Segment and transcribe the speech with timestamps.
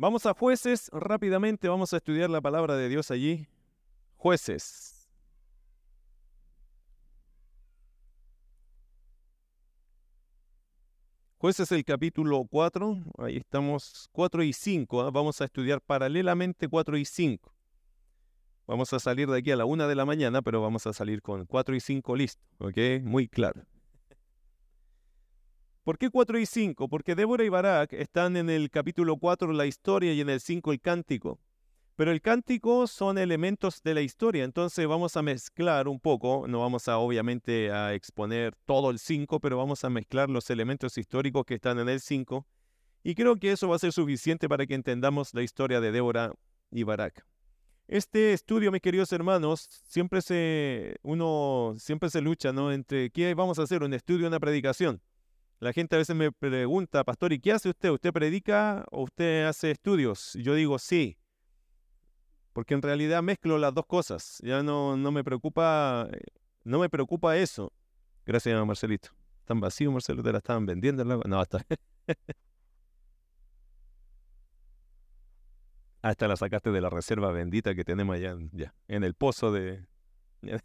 [0.00, 3.48] Vamos a jueces, rápidamente vamos a estudiar la palabra de Dios allí.
[4.16, 5.08] Jueces.
[11.38, 15.10] Jueces el capítulo 4, ahí estamos 4 y 5, ¿ah?
[15.10, 17.52] vamos a estudiar paralelamente 4 y 5.
[18.68, 21.22] Vamos a salir de aquí a la 1 de la mañana, pero vamos a salir
[21.22, 23.02] con 4 y 5 listo, ¿ok?
[23.02, 23.64] Muy claro.
[25.88, 26.86] ¿Por qué 4 y 5?
[26.90, 30.72] Porque Débora y Barak están en el capítulo 4 la historia y en el 5
[30.72, 31.40] el cántico.
[31.96, 36.60] Pero el cántico son elementos de la historia, entonces vamos a mezclar un poco, no
[36.60, 41.46] vamos a obviamente a exponer todo el 5, pero vamos a mezclar los elementos históricos
[41.46, 42.46] que están en el 5
[43.02, 46.34] y creo que eso va a ser suficiente para que entendamos la historia de Débora
[46.70, 47.24] y Barak.
[47.86, 52.72] Este estudio, mis queridos hermanos, siempre se uno siempre se lucha, ¿no?
[52.72, 55.00] Entre qué vamos a hacer, un estudio una predicación.
[55.60, 57.90] La gente a veces me pregunta, pastor, ¿y qué hace usted?
[57.90, 60.36] ¿Usted predica o usted hace estudios?
[60.36, 61.18] Y yo digo, sí,
[62.52, 64.38] porque en realidad mezclo las dos cosas.
[64.42, 66.08] Ya no, no me preocupa,
[66.64, 67.72] no me preocupa eso.
[68.26, 69.10] Gracias, Marcelito.
[69.40, 71.04] Están vacíos, Marcelo, te la estaban vendiendo.
[71.04, 71.64] No, hasta.
[76.02, 79.86] hasta la sacaste de la reserva bendita que tenemos allá ya, en el pozo de...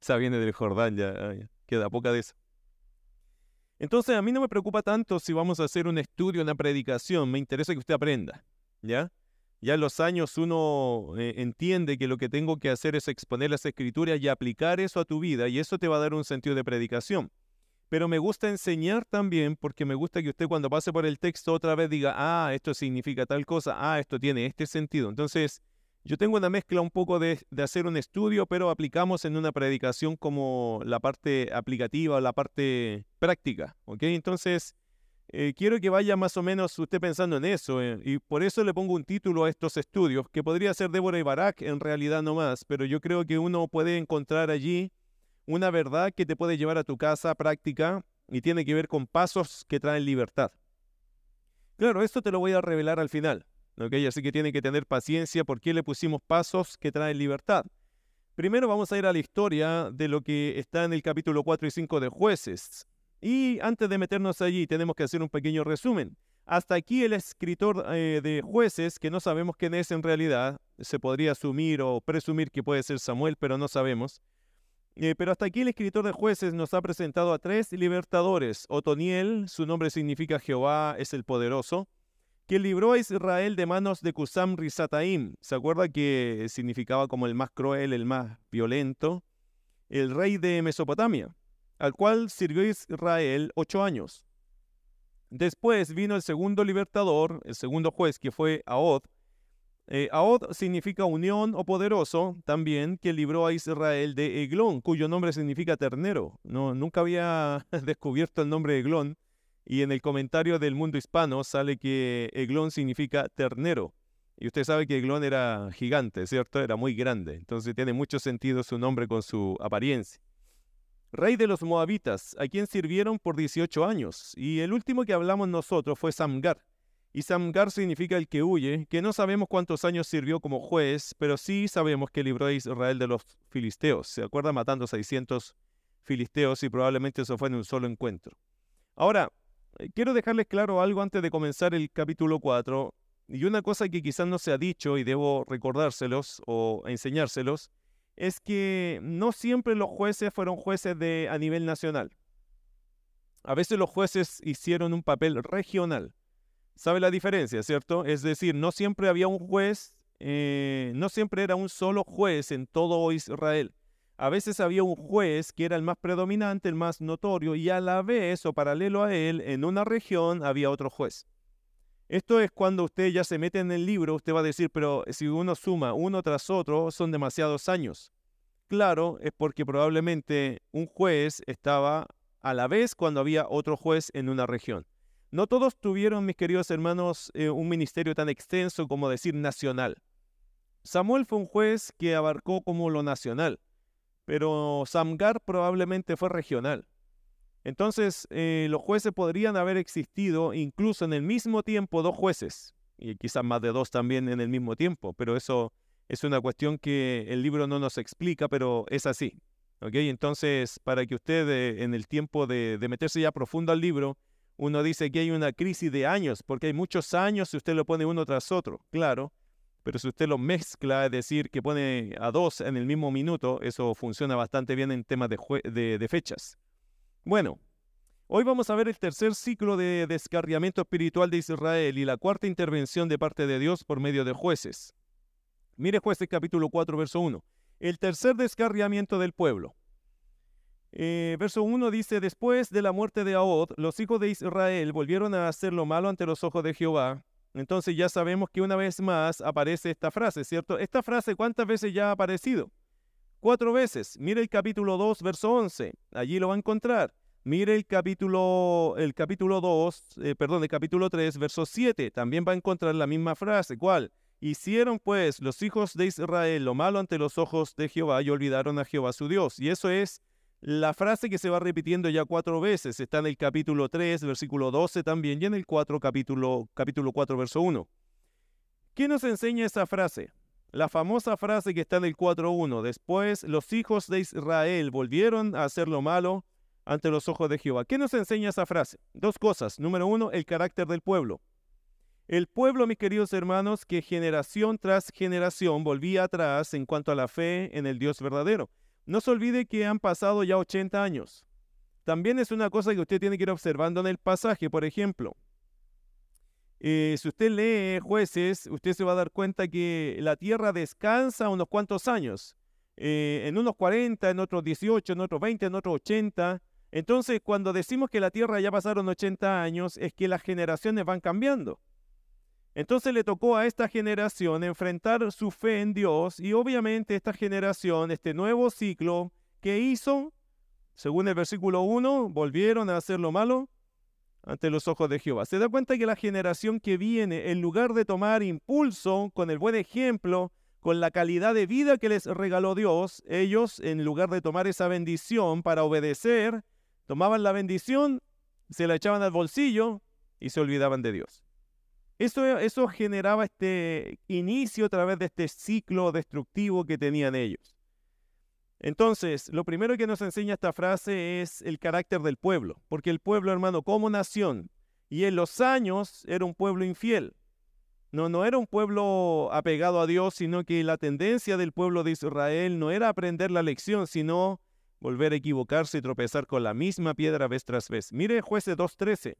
[0.00, 2.34] Esa viene del Jordán, ya, ya queda poca de eso.
[3.82, 7.28] Entonces, a mí no me preocupa tanto si vamos a hacer un estudio, una predicación.
[7.28, 8.44] Me interesa que usted aprenda,
[8.80, 9.10] ¿ya?
[9.60, 13.66] Ya los años uno eh, entiende que lo que tengo que hacer es exponer las
[13.66, 16.54] escrituras y aplicar eso a tu vida y eso te va a dar un sentido
[16.54, 17.32] de predicación.
[17.88, 21.52] Pero me gusta enseñar también porque me gusta que usted cuando pase por el texto
[21.52, 25.08] otra vez diga, ah, esto significa tal cosa, ah, esto tiene este sentido.
[25.08, 25.60] Entonces,
[26.04, 30.16] yo tengo una mezcla un poco de, hacer un estudio, pero aplicamos en una predicación
[30.16, 34.02] como la parte aplicativa, la parte práctica, ¿ok?
[34.04, 34.74] Entonces,
[35.28, 38.64] eh, quiero que vaya más o menos usted pensando en eso, eh, y por eso
[38.64, 42.22] le pongo un título a estos estudios, que podría ser Débora y Barak en realidad
[42.22, 44.90] no más, pero yo creo que uno puede encontrar allí
[45.46, 49.06] una verdad que te puede llevar a tu casa práctica y tiene que ver con
[49.06, 50.50] pasos que traen libertad.
[51.76, 53.44] Claro, esto te lo voy a revelar al final.
[53.76, 57.64] Así que tiene que tener paciencia porque le pusimos pasos que traen libertad.
[58.34, 61.68] Primero vamos a ir a la historia de lo que está en el capítulo 4
[61.68, 62.86] y 5 de jueces.
[63.20, 66.16] Y antes de meternos allí tenemos que hacer un pequeño resumen.
[66.44, 70.98] Hasta aquí el escritor eh, de jueces, que no sabemos quién es en realidad, se
[70.98, 74.20] podría asumir o presumir que puede ser Samuel, pero no sabemos.
[74.96, 78.66] Eh, pero hasta aquí el escritor de jueces nos ha presentado a tres libertadores.
[78.68, 81.88] Otoniel, su nombre significa Jehová es el poderoso
[82.52, 85.36] que libró a Israel de manos de Kusam Rizataim.
[85.40, 89.24] ¿Se acuerda que significaba como el más cruel, el más violento?
[89.88, 91.34] El rey de Mesopotamia,
[91.78, 94.26] al cual sirvió Israel ocho años.
[95.30, 99.00] Después vino el segundo libertador, el segundo juez, que fue Ahod.
[99.86, 105.32] Eh, Ahod significa unión o poderoso, también que libró a Israel de Eglón, cuyo nombre
[105.32, 106.38] significa ternero.
[106.42, 109.16] No, nunca había descubierto el nombre de Eglón
[109.64, 113.94] y en el comentario del mundo hispano sale que Eglón significa ternero.
[114.36, 116.60] Y usted sabe que Eglón era gigante, ¿cierto?
[116.60, 117.34] Era muy grande.
[117.34, 120.20] Entonces tiene mucho sentido su nombre con su apariencia.
[121.12, 124.32] Rey de los Moabitas, a quien sirvieron por 18 años.
[124.36, 126.64] Y el último que hablamos nosotros fue Samgar.
[127.12, 131.36] Y Samgar significa el que huye, que no sabemos cuántos años sirvió como juez, pero
[131.36, 134.08] sí sabemos que libró a Israel de los filisteos.
[134.08, 134.52] ¿Se acuerda?
[134.52, 135.54] Matando 600
[136.02, 138.34] filisteos y probablemente eso fue en un solo encuentro.
[138.96, 139.30] Ahora,
[139.94, 142.94] quiero dejarles claro algo antes de comenzar el capítulo 4,
[143.28, 147.70] y una cosa que quizás no se ha dicho y debo recordárselos o enseñárselos,
[148.16, 152.10] es que no siempre los jueces fueron jueces de, a nivel nacional.
[153.42, 156.14] A veces los jueces hicieron un papel regional.
[156.76, 158.04] ¿Sabe la diferencia, cierto?
[158.04, 162.66] Es decir, no siempre había un juez, eh, no siempre era un solo juez en
[162.66, 163.74] todo Israel
[164.22, 167.80] a veces había un juez que era el más predominante, el más notorio, y a
[167.80, 171.26] la vez o paralelo a él, en una región había otro juez.
[172.08, 175.02] Esto es cuando usted ya se mete en el libro, usted va a decir, pero
[175.10, 178.12] si uno suma uno tras otro, son demasiados años.
[178.68, 182.06] Claro, es porque probablemente un juez estaba
[182.42, 184.86] a la vez cuando había otro juez en una región.
[185.32, 189.96] No todos tuvieron, mis queridos hermanos, eh, un ministerio tan extenso como decir nacional.
[190.84, 193.58] Samuel fue un juez que abarcó como lo nacional
[194.24, 196.86] pero Samgar probablemente fue regional.
[197.64, 203.16] Entonces, eh, los jueces podrían haber existido incluso en el mismo tiempo dos jueces, y
[203.16, 205.72] quizás más de dos también en el mismo tiempo, pero eso
[206.08, 209.38] es una cuestión que el libro no nos explica, pero es así.
[209.80, 209.94] ¿ok?
[209.94, 214.16] Entonces, para que usted eh, en el tiempo de, de meterse ya profundo al libro,
[214.56, 217.84] Uno dice que hay una crisis de años, porque hay muchos años si usted lo
[217.84, 219.32] pone uno tras otro, claro.
[219.82, 223.60] Pero si usted lo mezcla, es decir, que pone a dos en el mismo minuto,
[223.62, 226.56] eso funciona bastante bien en temas de, fechas.
[227.24, 227.58] Bueno,
[228.28, 232.46] hoy vamos a ver el tercer ciclo de descarriamiento espiritual de Israel y la cuarta
[232.46, 234.94] intervención de parte de Dios por medio de jueces.
[235.76, 237.44] Mire jueces capítulo 4, verso 1.
[237.80, 239.74] El tercer descarriamiento del pueblo.
[240.92, 245.34] Eh, verso 1 dice, después de la muerte de Ahod, los hijos de Israel volvieron
[245.34, 247.24] a hacer lo malo ante los ojos de Jehová.
[247.54, 250.78] Entonces ya sabemos que una vez más aparece esta frase, ¿cierto?
[250.78, 252.70] Esta frase, ¿cuántas veces ya ha aparecido?
[253.40, 254.16] Cuatro veces.
[254.18, 255.92] Mire el capítulo 2, verso 11.
[256.12, 257.12] Allí lo va a encontrar.
[257.44, 262.12] Mire el capítulo, el capítulo 2, eh, perdón, el capítulo 3, verso 7.
[262.12, 263.76] También va a encontrar la misma frase.
[263.76, 264.12] ¿Cuál?
[264.38, 268.78] Hicieron pues los hijos de Israel lo malo ante los ojos de Jehová y olvidaron
[268.78, 269.58] a Jehová su Dios.
[269.58, 270.22] Y eso es
[270.62, 274.70] la frase que se va repitiendo ya cuatro veces está en el capítulo 3, versículo
[274.70, 277.88] 12 también, y en el 4, capítulo, capítulo 4, verso 1.
[278.94, 280.30] ¿Qué nos enseña esa frase?
[280.70, 282.80] La famosa frase que está en el 4.1.
[282.80, 286.44] Después los hijos de Israel volvieron a hacer lo malo
[286.84, 287.84] ante los ojos de Jehová.
[287.84, 288.98] ¿Qué nos enseña esa frase?
[289.14, 289.80] Dos cosas.
[289.80, 291.40] Número uno, el carácter del pueblo.
[292.28, 297.26] El pueblo, mis queridos hermanos, que generación tras generación volvía atrás en cuanto a la
[297.26, 298.70] fe en el Dios verdadero.
[299.06, 301.44] No se olvide que han pasado ya 80 años.
[302.04, 305.36] También es una cosa que usted tiene que ir observando en el pasaje, por ejemplo.
[306.80, 311.48] Eh, si usted lee jueces, usted se va a dar cuenta que la tierra descansa
[311.48, 312.56] unos cuantos años.
[312.96, 316.60] Eh, en unos 40, en otros 18, en otros 20, en otros 80.
[316.90, 321.20] Entonces, cuando decimos que la tierra ya pasaron 80 años, es que las generaciones van
[321.20, 321.80] cambiando.
[322.74, 328.10] Entonces le tocó a esta generación enfrentar su fe en Dios y obviamente esta generación,
[328.10, 330.32] este nuevo ciclo, ¿qué hizo?
[330.94, 333.68] Según el versículo 1, volvieron a hacer lo malo
[334.44, 335.44] ante los ojos de Jehová.
[335.44, 339.58] Se da cuenta que la generación que viene, en lugar de tomar impulso con el
[339.58, 344.40] buen ejemplo, con la calidad de vida que les regaló Dios, ellos, en lugar de
[344.40, 346.64] tomar esa bendición para obedecer,
[347.06, 348.20] tomaban la bendición,
[348.70, 350.02] se la echaban al bolsillo
[350.40, 351.41] y se olvidaban de Dios.
[352.24, 357.76] Eso, generaba este inicio a través de este ciclo destructivo que tenían ellos.
[358.78, 363.18] Entonces, lo primero que nos enseña esta frase es el carácter del pueblo, porque el
[363.18, 364.70] pueblo, hermano, como nación,
[365.08, 367.34] y en los años era un pueblo infiel.
[368.12, 372.12] No, no era un pueblo apegado a Dios, sino que la tendencia del pueblo de
[372.12, 374.60] Israel no era aprender la lección, sino
[375.00, 378.12] volver a equivocarse y tropezar con la misma piedra vez tras vez.
[378.12, 379.34] Mire jueces 2.13.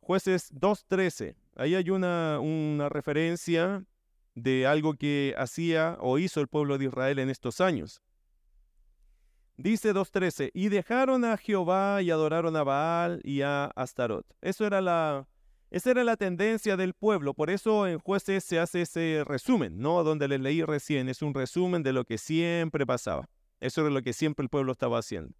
[0.00, 1.36] Jueces 2.13.
[1.60, 3.84] Ahí hay una, referencia
[4.34, 8.00] de algo que hacía o hizo el pueblo de Israel en estos años.
[9.58, 14.24] Dice 2.13, y dejaron a Jehová y adoraron a Baal y a Astarot.
[14.40, 15.28] Eso era la,
[15.70, 20.02] esa era la tendencia del pueblo, por eso en jueces se hace ese resumen, ¿no?
[20.02, 23.28] Donde les leí recién, es un resumen de lo que siempre pasaba.
[23.60, 25.34] Eso era lo que siempre el pueblo estaba haciendo.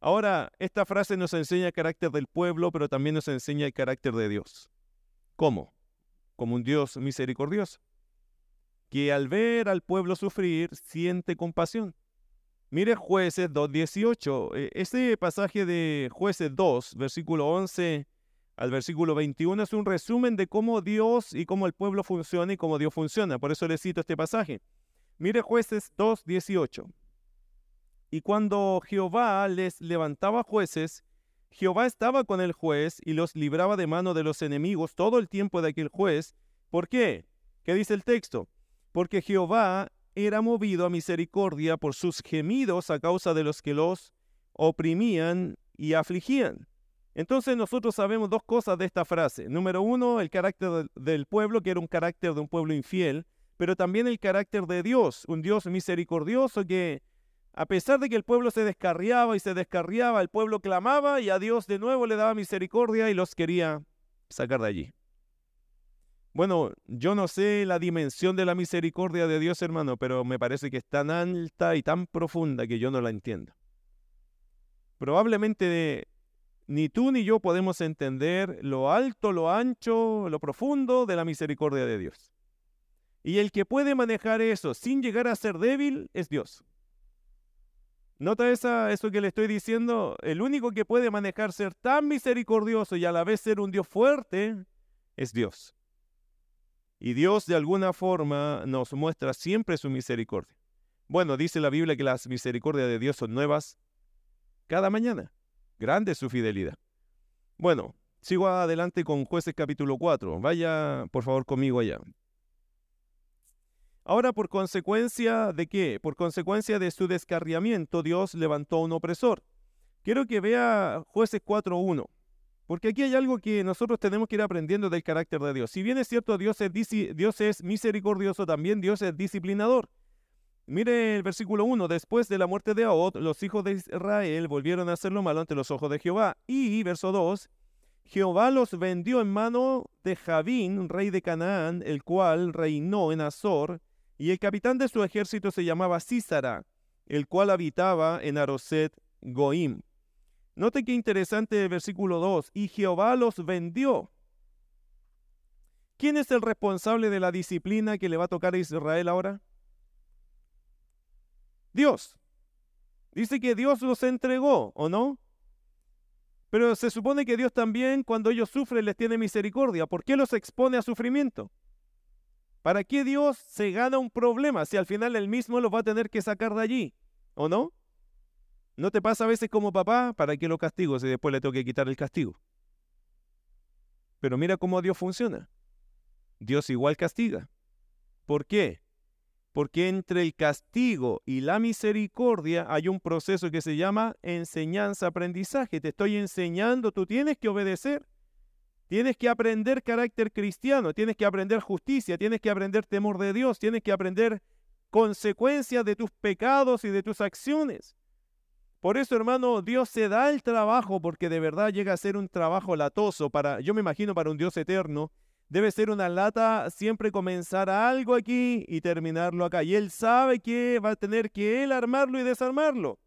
[0.00, 4.14] Ahora, esta frase nos enseña el carácter del pueblo, pero también nos enseña el carácter
[4.14, 4.70] de Dios.
[5.40, 5.72] ¿Cómo?
[6.36, 7.80] Como un Dios misericordioso,
[8.90, 11.94] que al ver al pueblo sufrir siente compasión.
[12.68, 18.06] Mire jueces 2.18, e, este pasaje de jueces 2, versículo 11
[18.56, 22.58] al versículo 21 es un resumen de cómo Dios y cómo el pueblo funciona y
[22.58, 23.38] cómo Dios funciona.
[23.38, 24.60] Por eso le cito este pasaje.
[25.16, 26.84] Mire jueces 2.18.
[28.10, 31.02] Y cuando Jehová les levantaba jueces,
[31.50, 35.28] Jehová estaba con el juez y los libraba de mano de los enemigos todo el
[35.28, 36.34] tiempo de aquel juez.
[36.70, 37.26] ¿Por qué?
[37.64, 38.48] ¿Qué dice el texto?
[38.92, 44.12] Porque Jehová era movido a misericordia por sus gemidos a causa de los que los
[44.52, 46.66] oprimían y afligían.
[47.14, 49.48] Entonces nosotros sabemos dos cosas de esta frase.
[49.48, 53.26] Número uno, el carácter del pueblo, que era un carácter de un pueblo infiel,
[53.56, 57.02] pero también el carácter de Dios, un Dios misericordioso que
[57.52, 61.30] a pesar de que el pueblo se descarriaba y se descarriaba, el pueblo clamaba y
[61.30, 63.82] a Dios de nuevo le daba misericordia y los quería
[64.28, 64.92] sacar de allí.
[66.32, 70.70] Bueno, yo no sé la dimensión de la misericordia de Dios, hermano, pero me parece
[70.70, 73.52] que es tan alta y tan profunda que yo no la entiendo.
[74.98, 76.06] Probablemente
[76.68, 81.84] ni tú ni yo podemos entender lo alto, lo ancho, lo profundo de la misericordia
[81.84, 82.32] de Dios.
[83.24, 86.64] Y el que puede manejar eso sin llegar a ser débil es Dios.
[88.20, 90.16] Nota esa, eso que le estoy diciendo.
[90.22, 93.88] El único que puede manejar ser tan misericordioso y a la vez ser un Dios
[93.88, 94.56] fuerte
[95.16, 95.74] es Dios.
[97.00, 100.54] Y Dios de alguna forma nos muestra siempre su misericordia.
[101.08, 103.76] Bueno, dice la Biblia que las misericordias de Dios son nuevas
[104.68, 105.32] cada mañana.
[105.80, 106.78] Grande su fidelidad.
[107.58, 110.40] Bueno, Sigo adelante con jueces capítulo 4.
[110.40, 111.98] Vaya, por favor, conmigo allá.
[114.10, 116.00] Ahora, por consecuencia de qué?
[116.02, 119.44] Por consecuencia de su descarriamiento, Dios levantó un opresor.
[120.02, 122.06] Quiero que vea jueces 4.1.
[122.66, 125.70] Porque aquí hay algo que nosotros tenemos que ir aprendiendo del carácter de Dios.
[125.70, 126.72] Si bien es cierto, Dios es,
[127.14, 129.88] Dios es misericordioso, también Dios es disciplinador.
[130.66, 131.86] Mire el versículo 1.
[131.86, 135.38] Después de la muerte de Ahod, los hijos de Israel volvieron a hacer lo malo
[135.38, 136.36] ante los ojos de Jehová.
[136.48, 137.48] Y, verso 2,
[138.06, 143.80] Jehová los vendió en mano de Javín, rey de Canaán, el cual reinó en Azor,
[144.20, 146.66] y el capitán de su ejército se llamaba Císara,
[147.06, 149.80] el cual habitaba en Aroset Goim.
[150.54, 152.50] Note qué interesante el versículo 2.
[152.52, 154.12] Y Jehová los vendió.
[155.96, 159.40] ¿Quién es el responsable de la disciplina que le va a tocar a Israel ahora?
[161.72, 162.18] Dios.
[163.12, 165.18] Dice que Dios los entregó, ¿o no?
[166.50, 169.86] Pero se supone que Dios también, cuando ellos sufren, les tiene misericordia.
[169.86, 171.50] ¿Por qué los expone a sufrimiento?
[172.62, 175.82] ¿Para qué Dios se gana un problema si al final él mismo los va a
[175.82, 176.94] tener que sacar de allí?
[177.34, 177.72] ¿O no?
[178.76, 180.12] ¿No te pasa a veces como papá?
[180.14, 182.40] ¿Para qué lo castigo si después le tengo que quitar el castigo?
[184.20, 185.48] Pero mira cómo Dios funciona.
[186.38, 187.48] Dios igual castiga.
[188.26, 188.82] ¿Por qué?
[189.52, 195.80] Porque entre el castigo y la misericordia hay un proceso que se llama enseñanza-aprendizaje.
[195.80, 198.06] Te estoy enseñando, tú tienes que obedecer.
[198.90, 203.60] Tienes que aprender carácter cristiano, tienes que aprender justicia, tienes que aprender temor de Dios,
[203.60, 204.42] tienes que aprender
[204.90, 207.94] consecuencias de tus pecados y de tus acciones.
[208.80, 212.28] Por eso, hermano, Dios se da el trabajo porque de verdad llega a ser un
[212.28, 215.12] trabajo latoso para, yo me imagino, para un Dios eterno.
[215.48, 219.62] Debe ser una lata siempre comenzar algo aquí y terminarlo acá.
[219.62, 222.98] Y Él sabe que va a tener que Él armarlo y desarmarlo.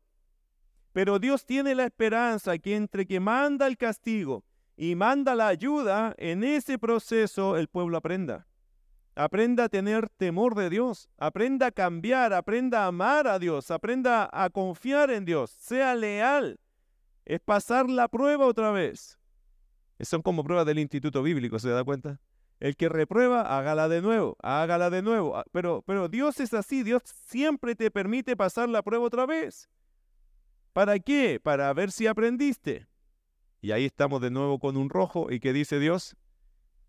[0.93, 4.45] Pero Dios tiene la esperanza que entre que manda el castigo
[4.75, 8.47] y manda la ayuda, en ese proceso el pueblo aprenda.
[9.15, 14.27] Aprenda a tener temor de Dios, aprenda a cambiar, aprenda a amar a Dios, aprenda
[14.33, 16.59] a confiar en Dios, sea leal.
[17.25, 19.19] Es pasar la prueba otra vez.
[19.99, 22.19] Son como pruebas del Instituto Bíblico, ¿se da cuenta?
[22.59, 25.37] El que reprueba, hágala de nuevo, hágala de nuevo.
[25.37, 29.69] Ah, pero, pero Dios es así, Dios siempre te permite pasar la prueba otra vez.
[30.71, 31.39] ¿Para qué?
[31.41, 32.87] Para ver si aprendiste.
[33.63, 35.31] Y ahí estamos de nuevo con un rojo.
[35.31, 36.17] ¿Y qué dice Dios?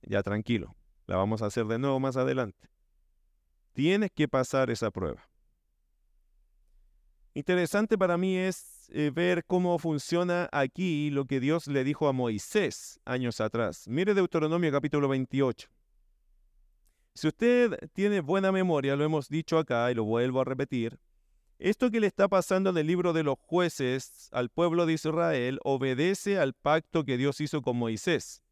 [0.02, 0.74] Ya tranquilo,
[1.06, 2.68] la vamos a hacer de nuevo más adelante.
[3.74, 5.22] Tienes que pasar esa prueba.
[7.32, 12.12] Interesante para mí es eh, ver cómo funciona aquí lo que Dios le dijo a
[12.12, 13.86] Moisés años atrás.
[13.86, 15.68] Mire Deuteronomio capítulo 28.
[17.14, 20.98] Si usted tiene buena memoria, lo hemos dicho acá y lo vuelvo a repetir,
[21.58, 25.60] esto que le está pasando en el libro de los jueces al pueblo de Israel
[25.64, 28.44] obedece al pacto que Dios hizo con Moisés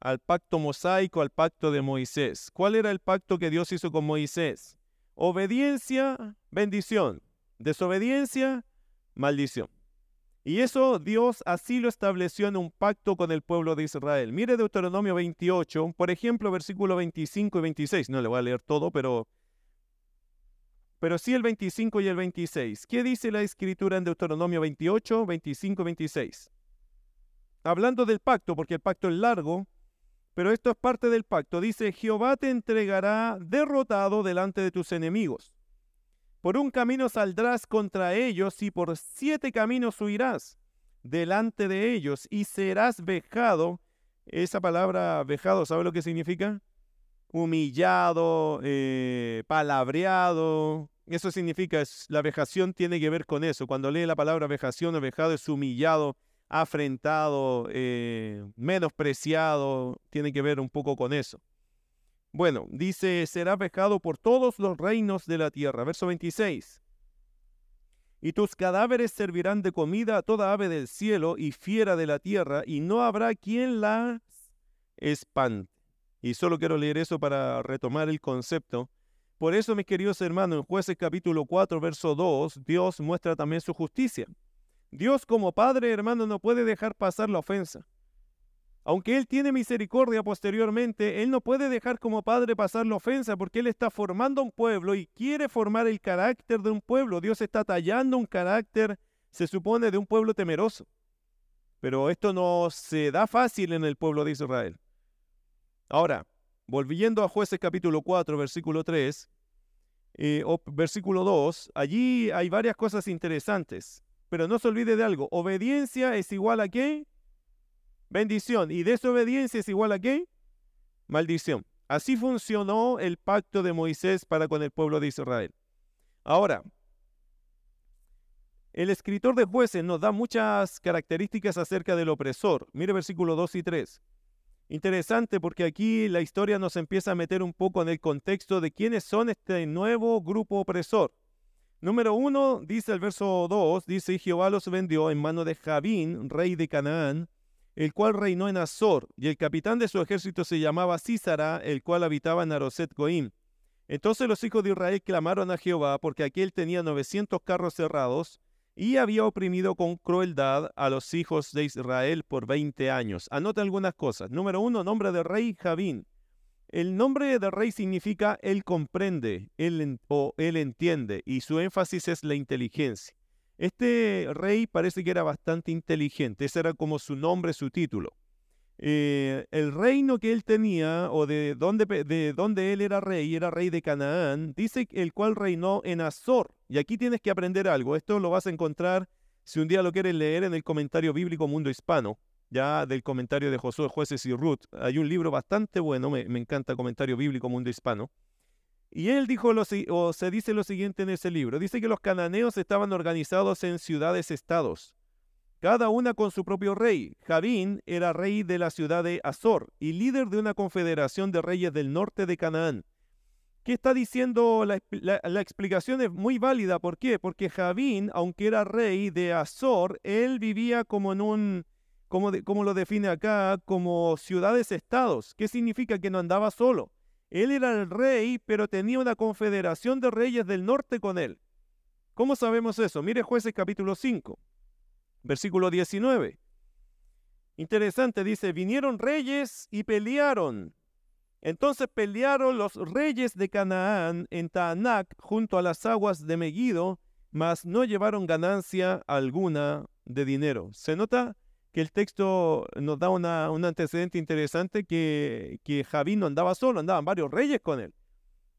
[0.00, 2.50] al pacto mosaico, al pacto de Moisés.
[2.52, 4.76] ¿Cuál era el pacto que Dios hizo con Moisés?
[5.14, 7.22] Obediencia, bendición.
[7.58, 8.64] Desobediencia,
[9.14, 9.68] maldición.
[10.42, 14.32] Y eso Dios así lo estableció en un pacto con el pueblo de Israel.
[14.32, 18.08] Mire Deuteronomio 28, por ejemplo, versículo 25 y 26.
[18.08, 19.28] No le voy a leer todo, pero,
[21.00, 22.86] pero sí el 25 y el 26.
[22.86, 26.50] ¿Qué dice la escritura en Deuteronomio 28, 25 y 26?
[27.64, 29.66] Hablando del pacto, porque el pacto es largo,
[30.34, 31.60] pero esto es parte del pacto.
[31.60, 35.52] Dice, Jehová te entregará derrotado delante de tus enemigos.
[36.42, 40.58] Por un camino saldrás contra ellos y por siete caminos huirás
[41.02, 43.80] delante de ellos y serás vejado.
[44.26, 46.60] Esa palabra vejado, ¿sabe lo que significa?
[47.32, 50.90] Humillado, eh, palabreado.
[51.06, 53.66] Eso significa, la vejación tiene que ver con eso.
[53.66, 56.16] Cuando lee la palabra vejación o vejado es humillado,
[56.48, 61.40] afrentado, eh, menospreciado, tiene que ver un poco con eso.
[62.32, 65.84] Bueno, dice, será vejado por todos los reinos de la tierra.
[65.84, 66.80] Verso 26.
[68.20, 72.18] Y tus cadáveres servirán de comida a toda ave del cielo y fiera de la
[72.18, 74.20] tierra, y no habrá quien las
[74.98, 75.79] espante.
[76.22, 78.90] Y solo quiero leer eso para retomar el concepto.
[79.38, 83.72] Por eso, mis queridos hermanos, en jueces capítulo 4, verso 2, Dios muestra también su
[83.72, 84.26] justicia.
[84.90, 87.86] Dios como Padre, hermano, no puede dejar pasar la ofensa.
[88.84, 93.60] Aunque Él tiene misericordia posteriormente, Él no puede dejar como Padre pasar la ofensa porque
[93.60, 97.20] Él está formando un pueblo y quiere formar el carácter de un pueblo.
[97.20, 98.98] Dios está tallando un carácter,
[99.30, 100.86] se supone, de un pueblo temeroso.
[101.80, 104.76] Pero esto no se da fácil en el pueblo de Israel.
[105.90, 106.26] Ahora,
[106.66, 109.28] volviendo a jueces capítulo 4, versículo 3,
[110.14, 114.02] eh, o versículo 2, allí hay varias cosas interesantes.
[114.30, 117.06] Pero no se olvide de algo, obediencia es igual a qué?
[118.10, 118.70] bendición.
[118.70, 120.28] Y desobediencia es igual a qué?
[121.06, 121.64] Maldición.
[121.88, 125.52] Así funcionó el pacto de Moisés para con el pueblo de Israel.
[126.22, 126.62] Ahora,
[128.72, 132.68] el escritor de jueces nos da muchas características acerca del opresor.
[132.72, 134.00] Mire versículos 2 y 3.
[134.72, 138.70] Interesante porque aquí la historia nos empieza a meter un poco en el contexto de
[138.70, 141.12] quiénes son este nuevo grupo opresor.
[141.80, 146.54] Número uno, dice el verso 2, dice, Jehová los vendió en mano de Javín, rey
[146.54, 147.28] de Canaán,
[147.74, 151.82] el cual reinó en Azor, y el capitán de su ejército se llamaba Císara, el
[151.82, 153.30] cual habitaba en Aroset Goim.
[153.88, 158.40] Entonces los hijos de Israel clamaron a Jehová, porque aquel tenía 900 carros cerrados,
[158.74, 163.28] y había oprimido con crueldad a los hijos de Israel por 20 años.
[163.30, 164.30] Anota algunas cosas.
[164.30, 166.06] Número uno, nombre de rey Javín.
[166.68, 172.22] El nombre de rey significa él comprende él, o él entiende, y su énfasis es
[172.22, 173.14] la inteligencia.
[173.58, 178.12] Este rey parece que era bastante inteligente, ese era como su nombre, su título.
[178.82, 183.50] Eh, el reino que él tenía, o de donde, de donde él era rey, era
[183.50, 186.54] rey de Canaán, dice el cual reinó en Azor.
[186.66, 187.94] Y aquí tienes que aprender algo.
[187.94, 189.06] Esto lo vas a encontrar
[189.44, 192.18] si un día lo quieres leer en el comentario bíblico Mundo Hispano,
[192.48, 194.62] ya del comentario de Josué, Jueces y Ruth.
[194.72, 198.10] Hay un libro bastante bueno, me, me encanta comentario bíblico Mundo Hispano.
[198.90, 201.58] Y él dijo, lo, o se dice lo siguiente en ese libro.
[201.58, 204.94] Dice que los cananeos estaban organizados en ciudades-estados
[205.60, 207.16] cada una con su propio rey.
[207.22, 211.72] Javín era rey de la ciudad de Azor y líder de una confederación de reyes
[211.72, 212.84] del norte de Canaán.
[213.62, 214.64] ¿Qué está diciendo?
[214.64, 216.78] La, explicación es muy válida.
[216.78, 217.18] ¿Por qué?
[217.18, 221.66] Porque Javín, aunque era rey de Azor, él vivía como en un,
[222.08, 225.34] como, como lo define acá, como ciudades-estados.
[225.34, 226.90] ¿Qué significa que no andaba solo?
[227.28, 231.38] Él era el rey, pero tenía una confederación de reyes del norte con él.
[232.14, 233.02] ¿Cómo sabemos eso?
[233.02, 234.38] Mire jueces capítulo 5.
[235.22, 236.38] Versículo 19.
[237.56, 240.74] Interesante, dice, vinieron reyes y pelearon.
[241.42, 247.64] Entonces pelearon los reyes de Canaán en Taanac junto a las aguas de Megiddo, mas
[247.64, 250.70] no llevaron ganancia alguna de dinero.
[250.72, 251.36] Se nota
[251.72, 253.24] que el texto nos da un
[253.64, 257.94] antecedente interesante que, que Javín no andaba solo, andaban varios reyes con él.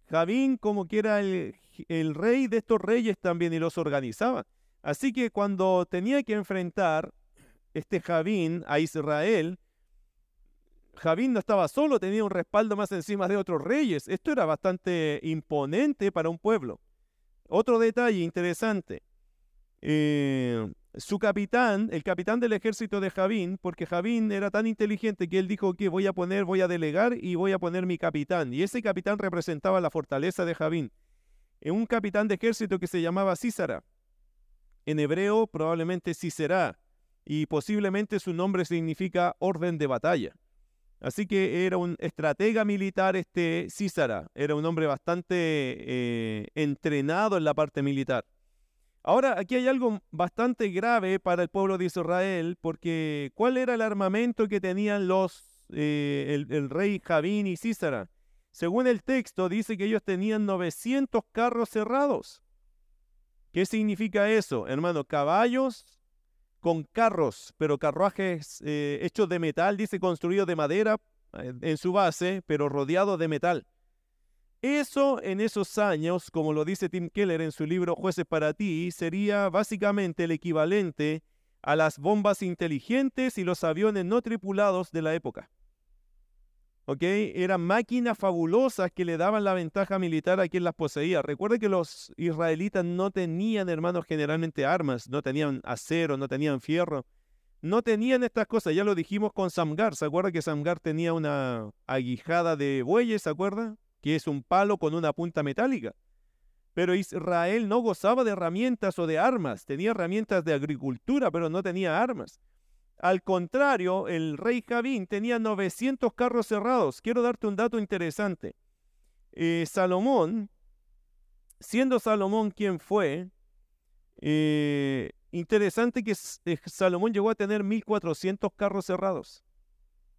[0.10, 1.56] Javín como que era el,
[1.88, 4.46] el rey de estos reyes también y los organizaba.
[4.82, 7.13] Así que cuando tenía que enfrentar
[7.74, 9.60] este Javín a Israel,
[10.96, 14.08] Javín no estaba solo, tenía un respaldo más encima de otros reyes.
[14.08, 16.80] Esto era bastante imponente para un pueblo.
[17.48, 19.04] Otro detalle interesante.
[19.82, 25.39] Eh, su capitán, el capitán del ejército de Javín, porque Javín era tan inteligente que
[25.39, 28.54] él dijo que voy a poner, voy a delegar y voy a poner mi capitán.
[28.54, 30.91] Y ese capitán representaba la fortaleza de Javín.
[31.63, 33.84] Un capitán de ejército que se llamaba Císara.
[34.86, 36.80] En hebreo probablemente sí será,
[37.26, 40.36] y posiblemente su nombre significa orden de batalla.
[41.00, 47.44] Así que era un estratega militar este Císara, era un hombre bastante eh, entrenado en
[47.44, 48.24] la parte militar.
[49.04, 53.82] Ahora, aquí hay algo bastante grave para el pueblo de Israel, porque ¿cuál era el
[53.82, 58.12] armamento que tenían los, eh, el, rey Javín y Císara?
[58.52, 62.44] Según el texto, dice que ellos tenían 900 carros cerrados.
[63.52, 65.04] ¿Qué significa eso, hermano?
[65.04, 65.86] Caballos
[66.62, 70.98] con carros, pero carruajes eh, hechos de metal, dice construido de madera
[71.34, 73.66] eh, en su base, pero rodeado de metal.
[74.62, 78.92] Eso en esos años, como lo dice Tim Keller en su libro Jueces para ti,
[78.92, 81.24] sería básicamente el equivalente
[81.64, 85.50] a las bombas inteligentes y los aviones no tripulados de la época.
[86.88, 91.22] Eran máquinas fabulosas que le daban la ventaja militar a quien las poseía.
[91.22, 97.06] Recuerde que los israelitas no tenían, hermanos, generalmente armas, no tenían acero, no tenían fierro,
[97.62, 98.76] no tenían estas cosas.
[98.76, 99.96] Ya lo dijimos con Samgar.
[99.96, 103.22] ¿Se acuerda que Samgar tenía una aguijada de bueyes?
[103.22, 103.78] ¿Se acuerda?
[104.02, 105.94] Que es un palo con una punta metálica.
[106.74, 109.65] Pero Israel no gozaba de herramientas o de armas.
[109.65, 112.39] Tenía herramientas de agricultura, pero no tenía armas.
[113.02, 117.02] Al contrario, el rey Javín tenía 900 carros cerrados.
[117.02, 118.56] Quiero darte un dato interesante.
[119.32, 120.52] Eh, Salomón,
[121.60, 123.28] siendo Salomón quien fue,
[124.22, 126.12] eh, interesante que
[126.46, 129.44] eh, Salomón llegó a tener 1400 carros cerrados.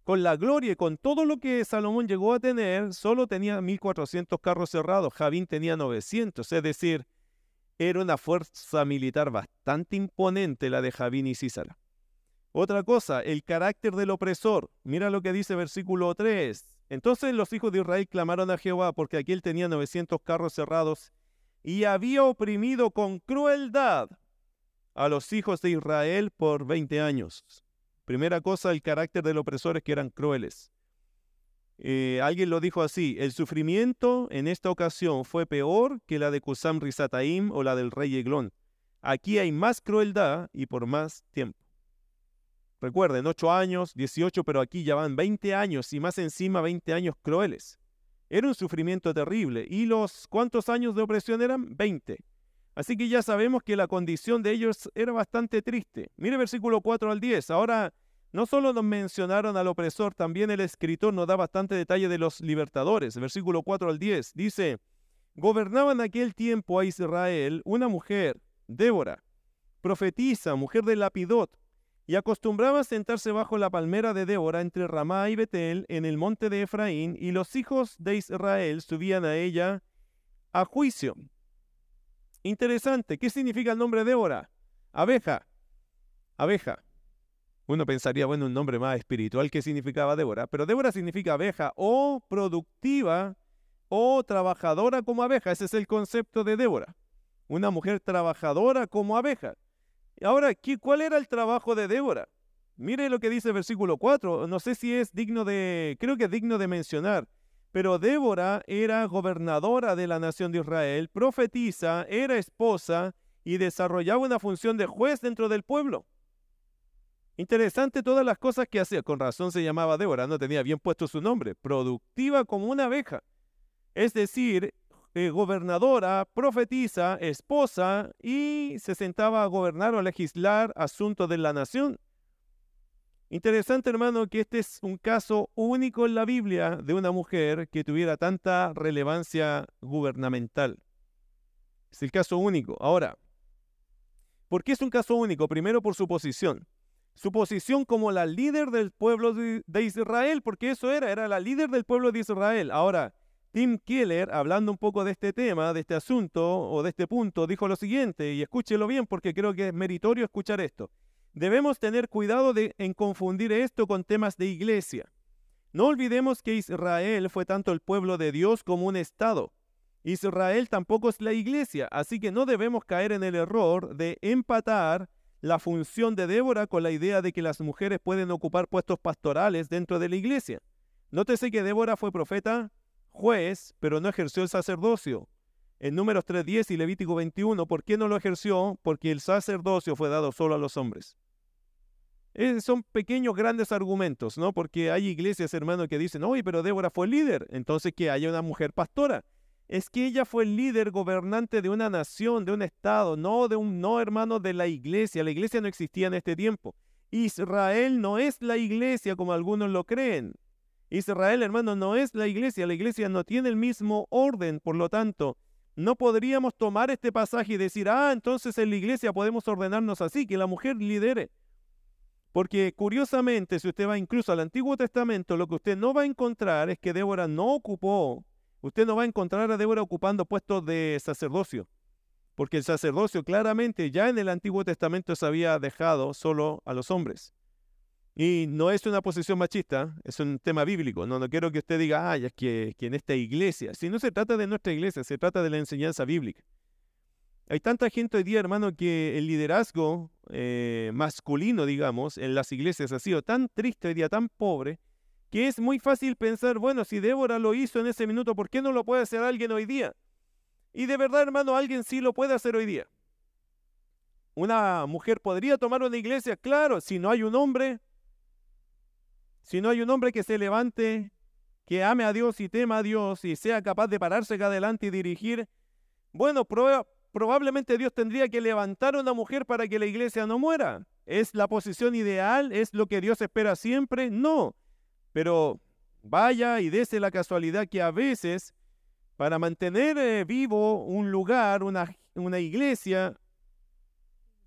[0.03, 4.37] Con la gloria y con todo lo que Salomón llegó a tener, solo tenía 1400
[4.41, 5.13] carros cerrados.
[5.13, 7.07] Javín tenía 900, es decir,
[7.77, 11.77] era una fuerza militar bastante imponente la de Javín y Císara.
[12.55, 14.69] Otra cosa, el carácter del opresor.
[14.83, 16.63] Mira lo que dice versículo 3.
[16.89, 21.11] Entonces los hijos de Israel clamaron a Jehová porque aquí él tenía 900 carros cerrados
[21.63, 24.07] y había oprimido con crueldad
[24.93, 27.43] a los hijos de Israel por 20 años.
[28.05, 30.71] Primera cosa, el carácter del opresor es que eran crueles.
[31.79, 36.39] Eh, alguien lo dijo así, el sufrimiento en esta ocasión fue peor que la de
[36.39, 38.53] Kusam Rizataim o la del rey Eglón.
[39.01, 41.62] Aquí hay más crueldad y por más tiempo.
[42.83, 47.15] Recuerden, 8 años, 18, pero aquí ya van 20 años y más encima 20 años
[47.21, 47.79] crueles.
[48.29, 49.65] Era un sufrimiento terrible.
[49.69, 51.77] ¿Y los cuántos años de opresión eran?
[51.77, 52.17] 20.
[52.75, 56.11] Así que ya sabemos que la condición de ellos era bastante triste.
[56.17, 57.51] Mire versículo 4 al 10.
[57.51, 57.93] Ahora,
[58.33, 62.41] no solo nos mencionaron al opresor, también el escritor nos da bastante detalle de los
[62.41, 63.17] libertadores.
[63.17, 64.79] Versículo 4 al 10 dice,
[65.35, 69.23] gobernaba en aquel tiempo a Israel una mujer, Débora,
[69.79, 71.49] profetisa, mujer de Lapidot,
[72.05, 76.49] y acostumbraba sentarse bajo la palmera de Débora entre Ramá y Betel en el monte
[76.49, 79.83] de Efraín, y los hijos de Israel subían a ella
[80.51, 81.15] a juicio.
[82.43, 84.49] Interesante, ¿qué significa el nombre Débora?
[84.91, 85.47] Abeja,
[86.37, 86.83] abeja.
[87.65, 92.21] Uno pensaría, bueno, un nombre más espiritual que significaba Débora, pero Débora significa abeja o
[92.27, 93.37] productiva
[93.87, 95.51] o trabajadora como abeja.
[95.51, 96.97] Ese es el concepto de Débora.
[97.47, 99.55] Una mujer trabajadora como abeja.
[100.23, 102.29] Ahora, ¿cuál era el trabajo de Débora?
[102.77, 104.47] Mire lo que dice el versículo 4.
[104.47, 107.27] No sé si es digno de, creo que es digno de mencionar.
[107.71, 114.39] Pero Débora era gobernadora de la nación de Israel, profetiza, era esposa y desarrollaba una
[114.39, 116.05] función de juez dentro del pueblo.
[117.35, 119.01] Interesante todas las cosas que hacía.
[119.01, 121.55] Con razón se llamaba Débora, no tenía bien puesto su nombre.
[121.55, 123.23] Productiva como una abeja.
[123.95, 124.73] Es decir,
[125.13, 131.53] eh, gobernadora, profetiza, esposa y se sentaba a gobernar o a legislar asuntos de la
[131.53, 131.99] nación.
[133.29, 137.83] Interesante, hermano, que este es un caso único en la Biblia de una mujer que
[137.83, 140.77] tuviera tanta relevancia gubernamental.
[141.91, 142.77] Es el caso único.
[142.79, 143.17] Ahora,
[144.47, 145.47] ¿por qué es un caso único?
[145.47, 146.67] Primero por su posición
[147.15, 151.69] su posición como la líder del pueblo de, Israel, porque eso era, era la líder
[151.69, 152.71] del pueblo de Israel.
[152.71, 153.13] Ahora,
[153.53, 157.45] Tim Keller, hablando un poco de este tema, de este asunto o de este punto,
[157.45, 160.89] dijo lo siguiente, y escúchelo bien porque creo que es meritorio escuchar esto.
[161.35, 165.11] Debemos tener cuidado de, en confundir esto con temas de iglesia.
[165.71, 169.53] No olvidemos que Israel fue tanto el pueblo de Dios como un Estado.
[170.03, 175.11] Israel tampoco es la iglesia, así que no debemos caer en el error de empatar
[175.41, 179.69] la función de Débora con la idea de que las mujeres pueden ocupar puestos pastorales
[179.69, 180.59] dentro de la iglesia.
[181.11, 182.71] Nótese que Débora fue profeta,
[183.13, 185.29] juez, pero no ejerció el sacerdocio.
[185.79, 188.77] En Números 3.10 y Levítico 21, ¿por qué no lo ejerció?
[188.81, 191.15] Porque el sacerdocio fue dado solo a los hombres.
[192.33, 194.53] Eh, son pequeños, grandes argumentos, ¿no?
[194.53, 198.41] Porque hay iglesias, hermano, que dicen, oye, pero Débora fue líder, entonces que haya una
[198.41, 199.23] mujer pastora
[199.67, 203.55] es que ella fue el líder gobernante de una nación, de un estado, no de
[203.55, 205.23] un no hermano de la iglesia.
[205.23, 206.75] La iglesia no existía en este tiempo.
[207.11, 210.33] Israel no es la iglesia como algunos lo creen.
[210.97, 212.67] Israel, hermano, no es la iglesia.
[212.67, 215.37] La iglesia no tiene el mismo orden, por lo tanto,
[215.75, 220.27] no podríamos tomar este pasaje y decir, ah, entonces en la iglesia podemos ordenarnos así,
[220.27, 221.31] que la mujer lidere.
[222.31, 226.05] Porque curiosamente, si usted va incluso al Antiguo Testamento, lo que usted no va a
[226.05, 228.23] encontrar es que Débora no ocupó
[228.63, 231.67] Usted no va a encontrar a Débora ocupando puestos de sacerdocio,
[232.33, 236.89] porque el sacerdocio claramente ya en el Antiguo Testamento se había dejado solo a los
[236.89, 237.33] hombres.
[238.15, 241.07] Y no es una posición machista, es un tema bíblico.
[241.07, 244.11] No, no quiero que usted diga, ay, es que, en esta iglesia, si no se
[244.11, 246.43] trata de nuestra iglesia, se trata de la enseñanza bíblica.
[247.49, 252.91] Hay tanta gente hoy día, hermano, que el liderazgo eh, masculino, digamos, en las iglesias
[252.91, 254.79] ha sido tan triste hoy día, tan pobre,
[255.31, 258.61] que es muy fácil pensar, bueno, si Débora lo hizo en ese minuto, ¿por qué
[258.61, 259.95] no lo puede hacer alguien hoy día?
[260.71, 262.87] Y de verdad, hermano, alguien sí lo puede hacer hoy día.
[264.35, 267.79] Una mujer podría tomar una iglesia, claro, si no hay un hombre,
[269.43, 271.11] si no hay un hombre que se levante,
[271.65, 274.89] que ame a Dios y tema a Dios y sea capaz de pararse adelante y
[274.89, 275.47] dirigir,
[276.11, 280.85] bueno, probablemente Dios tendría que levantar a una mujer para que la iglesia no muera.
[281.05, 282.51] ¿Es la posición ideal?
[282.51, 284.09] ¿Es lo que Dios espera siempre?
[284.09, 284.55] No.
[285.11, 285.59] Pero
[286.01, 288.53] vaya y dése la casualidad que a veces,
[289.17, 293.15] para mantener eh, vivo un lugar, una iglesia,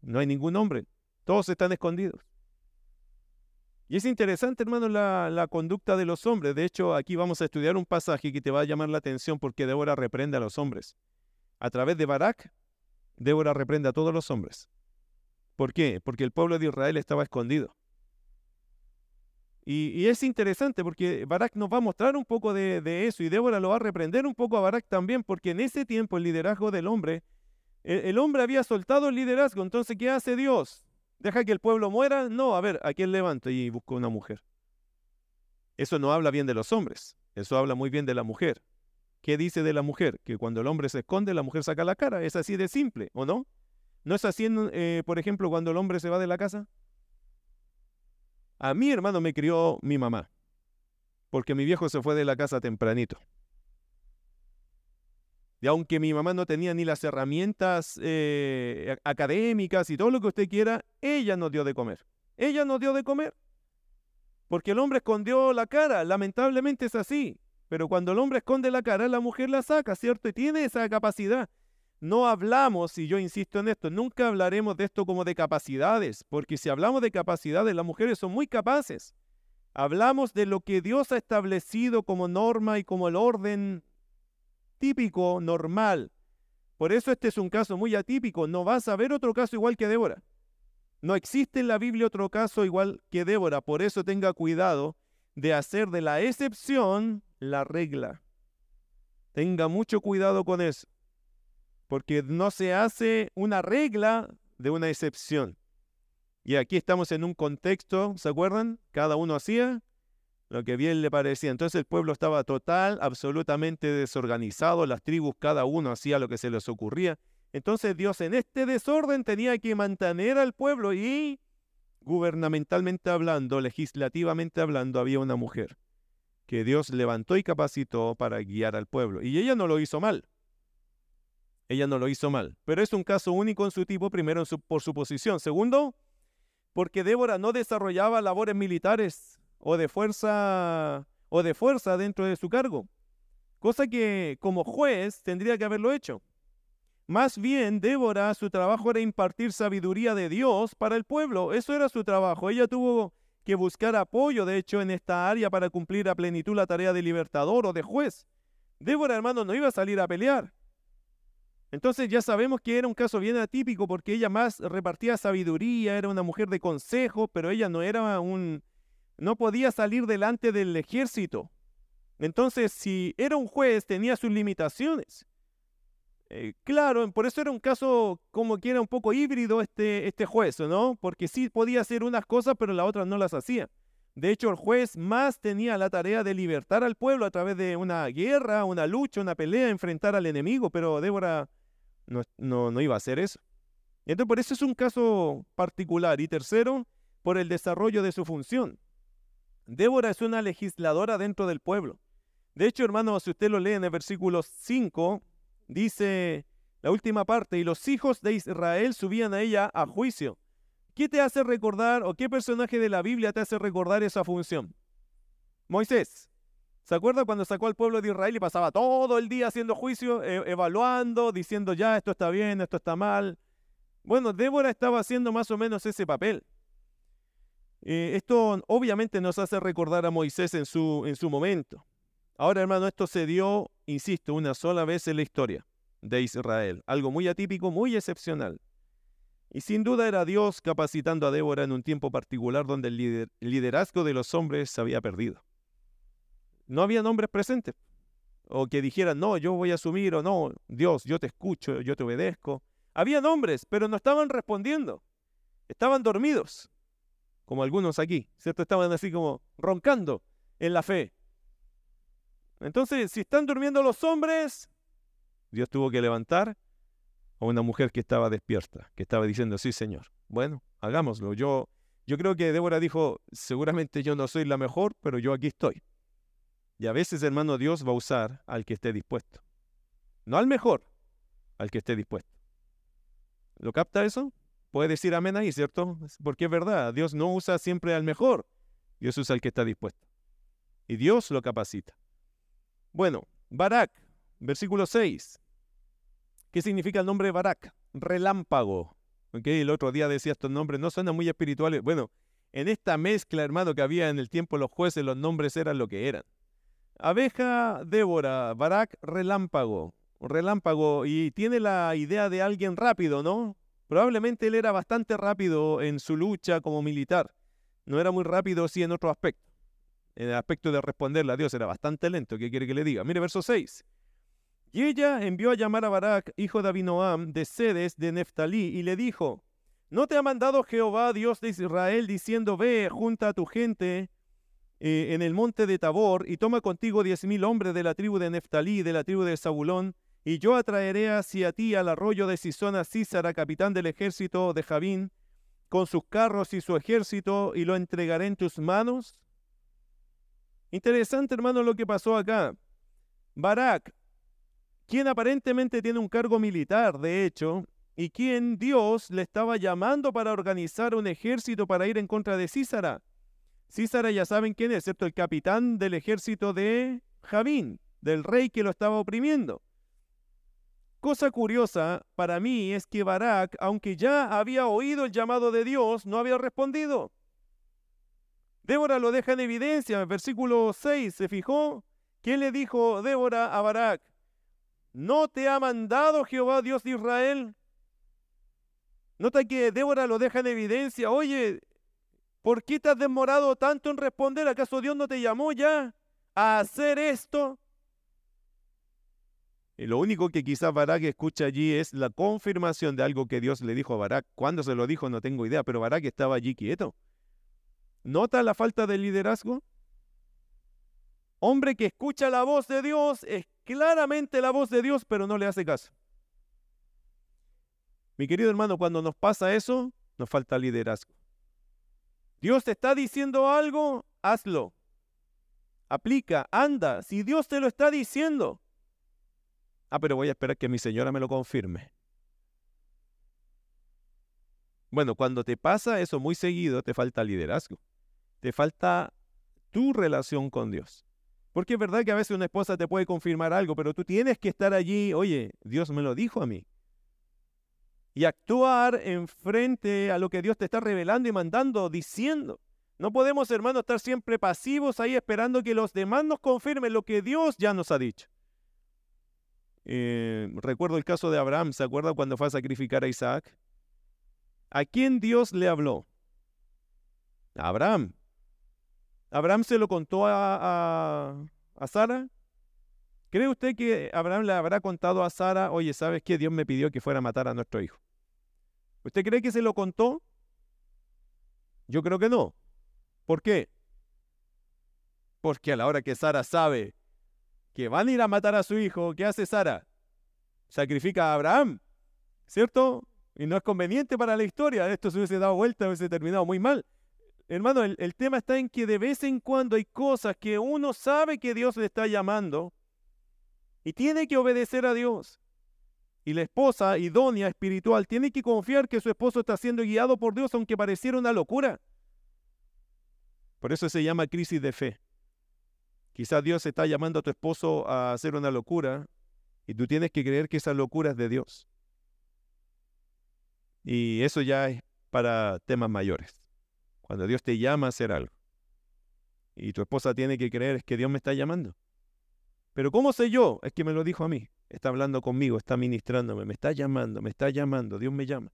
[0.00, 0.86] no hay ningún hombre.
[1.24, 2.20] Todos están escondidos.
[3.88, 6.54] Y es interesante, hermano, la, conducta de los hombres.
[6.54, 9.38] De hecho, aquí vamos a estudiar un pasaje que te va a llamar la atención
[9.38, 10.96] porque Débora reprende a los hombres.
[11.60, 12.52] A través de Barak,
[13.16, 14.68] Débora reprende a todos los hombres.
[15.54, 16.00] ¿Por qué?
[16.02, 17.76] Porque el pueblo de Israel estaba escondido.
[19.68, 23.58] Y, es interesante porque Barak nos va a mostrar un poco de, eso y Débora
[23.58, 26.70] lo va a reprender un poco a Barak también porque en ese tiempo el liderazgo
[26.70, 27.24] del hombre,
[27.82, 30.85] el, hombre había soltado el liderazgo, entonces ¿qué hace Dios?
[31.18, 32.28] ¿Deja que el pueblo muera?
[32.28, 33.50] No, a ver, ¿a quién levanto?
[33.50, 34.42] Y busco una mujer.
[35.76, 38.62] Eso no habla bien de los hombres, eso habla muy bien de la mujer.
[39.20, 40.20] ¿Qué dice de la mujer?
[40.24, 42.22] Que cuando el hombre se esconde, la mujer saca la cara.
[42.22, 43.46] Es así de simple, ¿o no?
[44.04, 46.68] ¿No es así, eh, por ejemplo, cuando el hombre se va de la casa?
[48.58, 50.30] A mi hermano me crió mi mamá,
[51.28, 53.18] porque mi viejo se fue de la casa tempranito.
[55.60, 60.28] Y aunque mi mamá no tenía ni las herramientas eh, académicas y todo lo que
[60.28, 62.06] usted quiera, ella nos dio de comer.
[62.36, 63.34] Ella nos dio de comer.
[64.48, 67.38] Porque el hombre escondió la cara, lamentablemente es así.
[67.68, 70.28] Pero cuando el hombre esconde la cara, la mujer la saca, ¿cierto?
[70.28, 71.48] Y tiene esa capacidad.
[71.98, 76.58] No hablamos, y yo insisto en esto, nunca hablaremos de esto como de capacidades, porque
[76.58, 79.14] si hablamos de capacidades, las mujeres son muy capaces.
[79.72, 83.82] Hablamos de lo que Dios ha establecido como norma y como el orden
[84.78, 86.10] típico, normal.
[86.76, 88.46] Por eso este es un caso muy atípico.
[88.46, 90.22] No vas a ver otro caso igual que Débora.
[91.00, 93.60] No existe en la Biblia otro caso igual que Débora.
[93.60, 94.96] Por eso tenga cuidado
[95.34, 98.22] de hacer de la excepción la regla.
[99.32, 100.86] Tenga mucho cuidado con eso.
[101.88, 105.56] Porque no se hace una regla de una excepción.
[106.42, 108.80] Y aquí estamos en un contexto, ¿se acuerdan?
[108.92, 109.82] Cada uno hacía
[110.48, 111.50] lo que bien le parecía.
[111.50, 116.50] Entonces el pueblo estaba total, absolutamente desorganizado, las tribus cada uno hacía lo que se
[116.50, 117.18] les ocurría.
[117.52, 121.40] Entonces Dios en este desorden tenía que mantener al pueblo y
[122.00, 125.76] gubernamentalmente hablando, legislativamente hablando, había una mujer
[126.46, 129.22] que Dios levantó y capacitó para guiar al pueblo.
[129.22, 130.24] Y ella no lo hizo mal.
[131.68, 132.56] Ella no lo hizo mal.
[132.64, 135.40] Pero es un caso único en su tipo, primero por su posición.
[135.40, 135.96] Segundo,
[136.72, 142.48] porque Débora no desarrollaba labores militares o de fuerza o de fuerza dentro de su
[142.48, 142.88] cargo,
[143.58, 146.22] cosa que como juez tendría que haberlo hecho.
[147.08, 151.52] Más bien, Débora, su trabajo era impartir sabiduría de Dios para el pueblo.
[151.52, 152.50] Eso era su trabajo.
[152.50, 153.14] Ella tuvo
[153.44, 157.02] que buscar apoyo, de hecho, en esta área para cumplir a plenitud la tarea de
[157.02, 158.26] libertador o de juez.
[158.80, 160.52] Débora, hermano, no iba a salir a pelear.
[161.70, 166.08] Entonces ya sabemos que era un caso bien atípico porque ella más repartía sabiduría, era
[166.08, 168.62] una mujer de consejo, pero ella no era un,
[169.18, 171.50] no podía salir delante del ejército.
[172.18, 175.26] Entonces, si era un juez, tenía sus limitaciones.
[176.28, 180.26] Eh, claro, por eso era un caso como que era un poco híbrido este, este
[180.26, 180.98] juez, ¿no?
[181.00, 183.68] Porque sí podía hacer unas cosas, pero las otras no las hacía.
[184.16, 187.76] De hecho, el juez más tenía la tarea de libertar al pueblo a través de
[187.76, 191.48] una guerra, una lucha, una pelea, enfrentar al enemigo, pero Débora
[192.06, 193.38] no, no, no iba a hacer eso.
[194.06, 196.20] Entonces, por eso es un caso particular.
[196.20, 196.86] Y tercero,
[197.22, 198.78] por el desarrollo de su función.
[199.66, 201.98] Débora es una legisladora dentro del pueblo.
[202.54, 205.22] De hecho, hermano, si usted lo lee en el versículo 5,
[205.68, 206.46] dice
[206.82, 210.38] la última parte, y los hijos de Israel subían a ella a juicio.
[210.94, 214.74] ¿Qué te hace recordar o qué personaje de la Biblia te hace recordar esa función?
[215.68, 216.30] Moisés.
[216.84, 220.22] ¿Se acuerda cuando sacó al pueblo de Israel y pasaba todo el día haciendo juicio,
[220.22, 223.36] e, evaluando, diciendo ya, esto está bien, esto está mal?
[224.04, 226.44] Bueno, Débora estaba haciendo más o menos ese papel.
[227.88, 231.86] Eh, esto obviamente nos hace recordar a Moisés en su, en su momento.
[232.36, 235.64] Ahora, hermano, esto se dio, insisto, una sola vez en la historia
[236.02, 236.82] de Israel.
[236.86, 238.60] Algo muy atípico, muy excepcional.
[239.52, 244.02] Y sin duda era Dios capacitando a Débora en un tiempo particular donde el liderazgo
[244.02, 245.44] de los hombres se había perdido.
[246.66, 247.76] No había hombres presentes.
[248.48, 251.94] O que dijeran, no, yo voy a asumir, o no, Dios, yo te escucho, yo
[251.94, 252.64] te obedezco.
[252.94, 255.04] Había hombres, pero no estaban respondiendo.
[255.68, 256.68] Estaban dormidos
[257.46, 258.62] como algunos aquí, ¿cierto?
[258.62, 260.22] Estaban así como roncando
[260.58, 261.14] en la fe.
[262.60, 264.68] Entonces, si están durmiendo los hombres,
[265.50, 266.58] Dios tuvo que levantar
[267.38, 271.34] a una mujer que estaba despierta, que estaba diciendo, sí, Señor, bueno, hagámoslo.
[271.34, 271.68] Yo,
[272.06, 275.82] yo creo que Débora dijo, seguramente yo no soy la mejor, pero yo aquí estoy.
[276.78, 279.40] Y a veces, hermano, Dios va a usar al que esté dispuesto.
[280.24, 280.84] No al mejor,
[281.58, 282.34] al que esté dispuesto.
[283.58, 284.32] ¿Lo capta eso?
[284.76, 285.98] Puede decir amén ahí, ¿cierto?
[286.22, 288.46] Porque es verdad, Dios no usa siempre al mejor,
[289.00, 290.06] Dios usa al que está dispuesto.
[290.86, 291.96] Y Dios lo capacita.
[292.92, 293.90] Bueno, Barak,
[294.38, 295.40] versículo 6.
[296.50, 297.72] ¿Qué significa el nombre Barak?
[297.94, 298.94] Relámpago.
[299.32, 301.80] Okay, el otro día decía estos nombres, no suenan muy espirituales.
[301.80, 302.10] Bueno,
[302.52, 305.88] en esta mezcla, hermano, que había en el tiempo los jueces, los nombres eran lo
[305.88, 306.24] que eran.
[306.98, 309.94] Abeja, Débora, Barak, relámpago.
[310.20, 313.56] Relámpago, y tiene la idea de alguien rápido, ¿no?
[313.86, 317.34] Probablemente él era bastante rápido en su lucha como militar.
[317.84, 319.48] No era muy rápido, sí, en otro aspecto.
[320.16, 322.38] En el aspecto de responderle a Dios era bastante lento.
[322.38, 323.04] ¿Qué quiere que le diga?
[323.04, 323.84] Mire verso 6.
[324.72, 328.82] Y ella envió a llamar a Barak, hijo de Abinoam, de Sedes, de Neftalí, y
[328.82, 329.42] le dijo,
[329.88, 334.10] ¿No te ha mandado Jehová, Dios de Israel, diciendo, ve, junta a tu gente
[334.80, 338.18] eh, en el monte de Tabor y toma contigo diez mil hombres de la tribu
[338.18, 339.94] de Neftalí de la tribu de Zabulón,
[340.26, 345.12] y yo atraeré hacia ti al arroyo de Sisona Císara, capitán del ejército de Javín,
[345.68, 349.16] con sus carros y su ejército, y lo entregaré en tus manos?
[350.72, 352.56] Interesante, hermano, lo que pasó acá.
[353.36, 353.94] Barak,
[354.88, 360.32] quien aparentemente tiene un cargo militar, de hecho, y quien Dios le estaba llamando para
[360.32, 363.00] organizar un ejército para ir en contra de Císara.
[363.70, 368.64] Císara ya saben quién es, excepto el capitán del ejército de Javín, del rey que
[368.64, 369.62] lo estaba oprimiendo.
[371.06, 376.04] Cosa curiosa para mí es que Barak, aunque ya había oído el llamado de Dios,
[376.04, 377.12] no había respondido.
[378.64, 380.00] Débora lo deja en evidencia.
[380.00, 381.84] En versículo 6 se fijó.
[382.22, 384.02] ¿Quién le dijo Débora a Barak?
[384.92, 387.54] ¿No te ha mandado Jehová Dios de Israel?
[389.16, 391.08] Nota que Débora lo deja en evidencia.
[391.08, 391.60] Oye,
[392.42, 394.48] ¿por qué te has demorado tanto en responder?
[394.48, 395.94] ¿Acaso Dios no te llamó ya
[396.34, 397.60] a hacer esto?
[399.78, 403.60] Y lo único que quizás Barak escucha allí es la confirmación de algo que Dios
[403.60, 404.26] le dijo a Barak.
[404.34, 405.10] ¿Cuándo se lo dijo?
[405.10, 406.94] No tengo idea, pero Barak estaba allí quieto.
[408.02, 409.62] ¿Nota la falta de liderazgo?
[411.40, 415.36] Hombre que escucha la voz de Dios, es claramente la voz de Dios, pero no
[415.36, 415.92] le hace caso.
[418.16, 421.12] Mi querido hermano, cuando nos pasa eso, nos falta liderazgo.
[422.40, 424.72] Dios te está diciendo algo, hazlo.
[425.88, 427.02] Aplica, anda.
[427.02, 428.60] Si Dios te lo está diciendo,
[429.90, 431.90] Ah, pero voy a esperar que mi señora me lo confirme.
[434.90, 437.78] Bueno, cuando te pasa eso muy seguido, te falta liderazgo.
[438.40, 439.12] Te falta
[439.70, 441.04] tu relación con Dios.
[441.52, 444.38] Porque es verdad que a veces una esposa te puede confirmar algo, pero tú tienes
[444.38, 446.66] que estar allí, oye, Dios me lo dijo a mí.
[448.14, 452.60] Y actuar en frente a lo que Dios te está revelando y mandando, diciendo.
[452.98, 457.20] No podemos, hermanos, estar siempre pasivos ahí esperando que los demás nos confirmen lo que
[457.20, 458.28] Dios ya nos ha dicho.
[459.88, 463.56] Eh, recuerdo el caso de Abraham, ¿se acuerda cuando fue a sacrificar a Isaac?
[464.68, 466.06] ¿A quién Dios le habló?
[467.54, 468.12] A Abraham.
[469.30, 471.36] ¿Abraham se lo contó a,
[471.76, 472.28] a, Sara?
[473.30, 476.36] ¿Cree usted que Abraham le habrá contado a Sara, oye, ¿sabes qué?
[476.36, 477.98] Dios me pidió que fuera a matar a nuestro hijo.
[479.04, 480.20] ¿Usted cree que se lo contó?
[481.86, 482.54] Yo creo que no.
[483.24, 483.68] ¿Por qué?
[485.40, 486.94] Porque a la hora que Sara sabe
[487.76, 489.86] que van a ir a matar a su hijo, ¿qué hace Sara?
[490.66, 491.78] Sacrifica a Abraham,
[492.46, 493.06] ¿cierto?
[493.34, 494.90] Y no es conveniente para la historia.
[494.90, 496.86] Esto se hubiese dado vuelta, hubiese terminado muy mal.
[497.48, 500.94] Hermano, el, el, tema está en que de vez en cuando hay cosas que uno
[500.94, 502.72] sabe que Dios le está llamando
[503.84, 505.38] y tiene que obedecer a Dios.
[506.24, 510.34] Y la esposa idónea espiritual tiene que confiar que su esposo está siendo guiado por
[510.34, 511.78] Dios aunque pareciera una locura.
[513.60, 514.98] Por eso se llama crisis de fe.
[516.16, 519.06] Quizás Dios está llamando a tu esposo a hacer una locura
[519.66, 521.68] y tú tienes que creer que esa locura es de Dios.
[523.84, 526.34] Y eso ya es para temas mayores.
[527.02, 528.32] Cuando Dios te llama a hacer algo.
[529.56, 531.76] Y tu esposa tiene que creer que Dios me está llamando.
[532.72, 533.60] Pero ¿cómo sé yo?
[533.62, 534.48] Es que me lo dijo a mí.
[534.70, 538.50] Está hablando conmigo, está ministrándome, me está llamando, me está llamando, Dios me llama.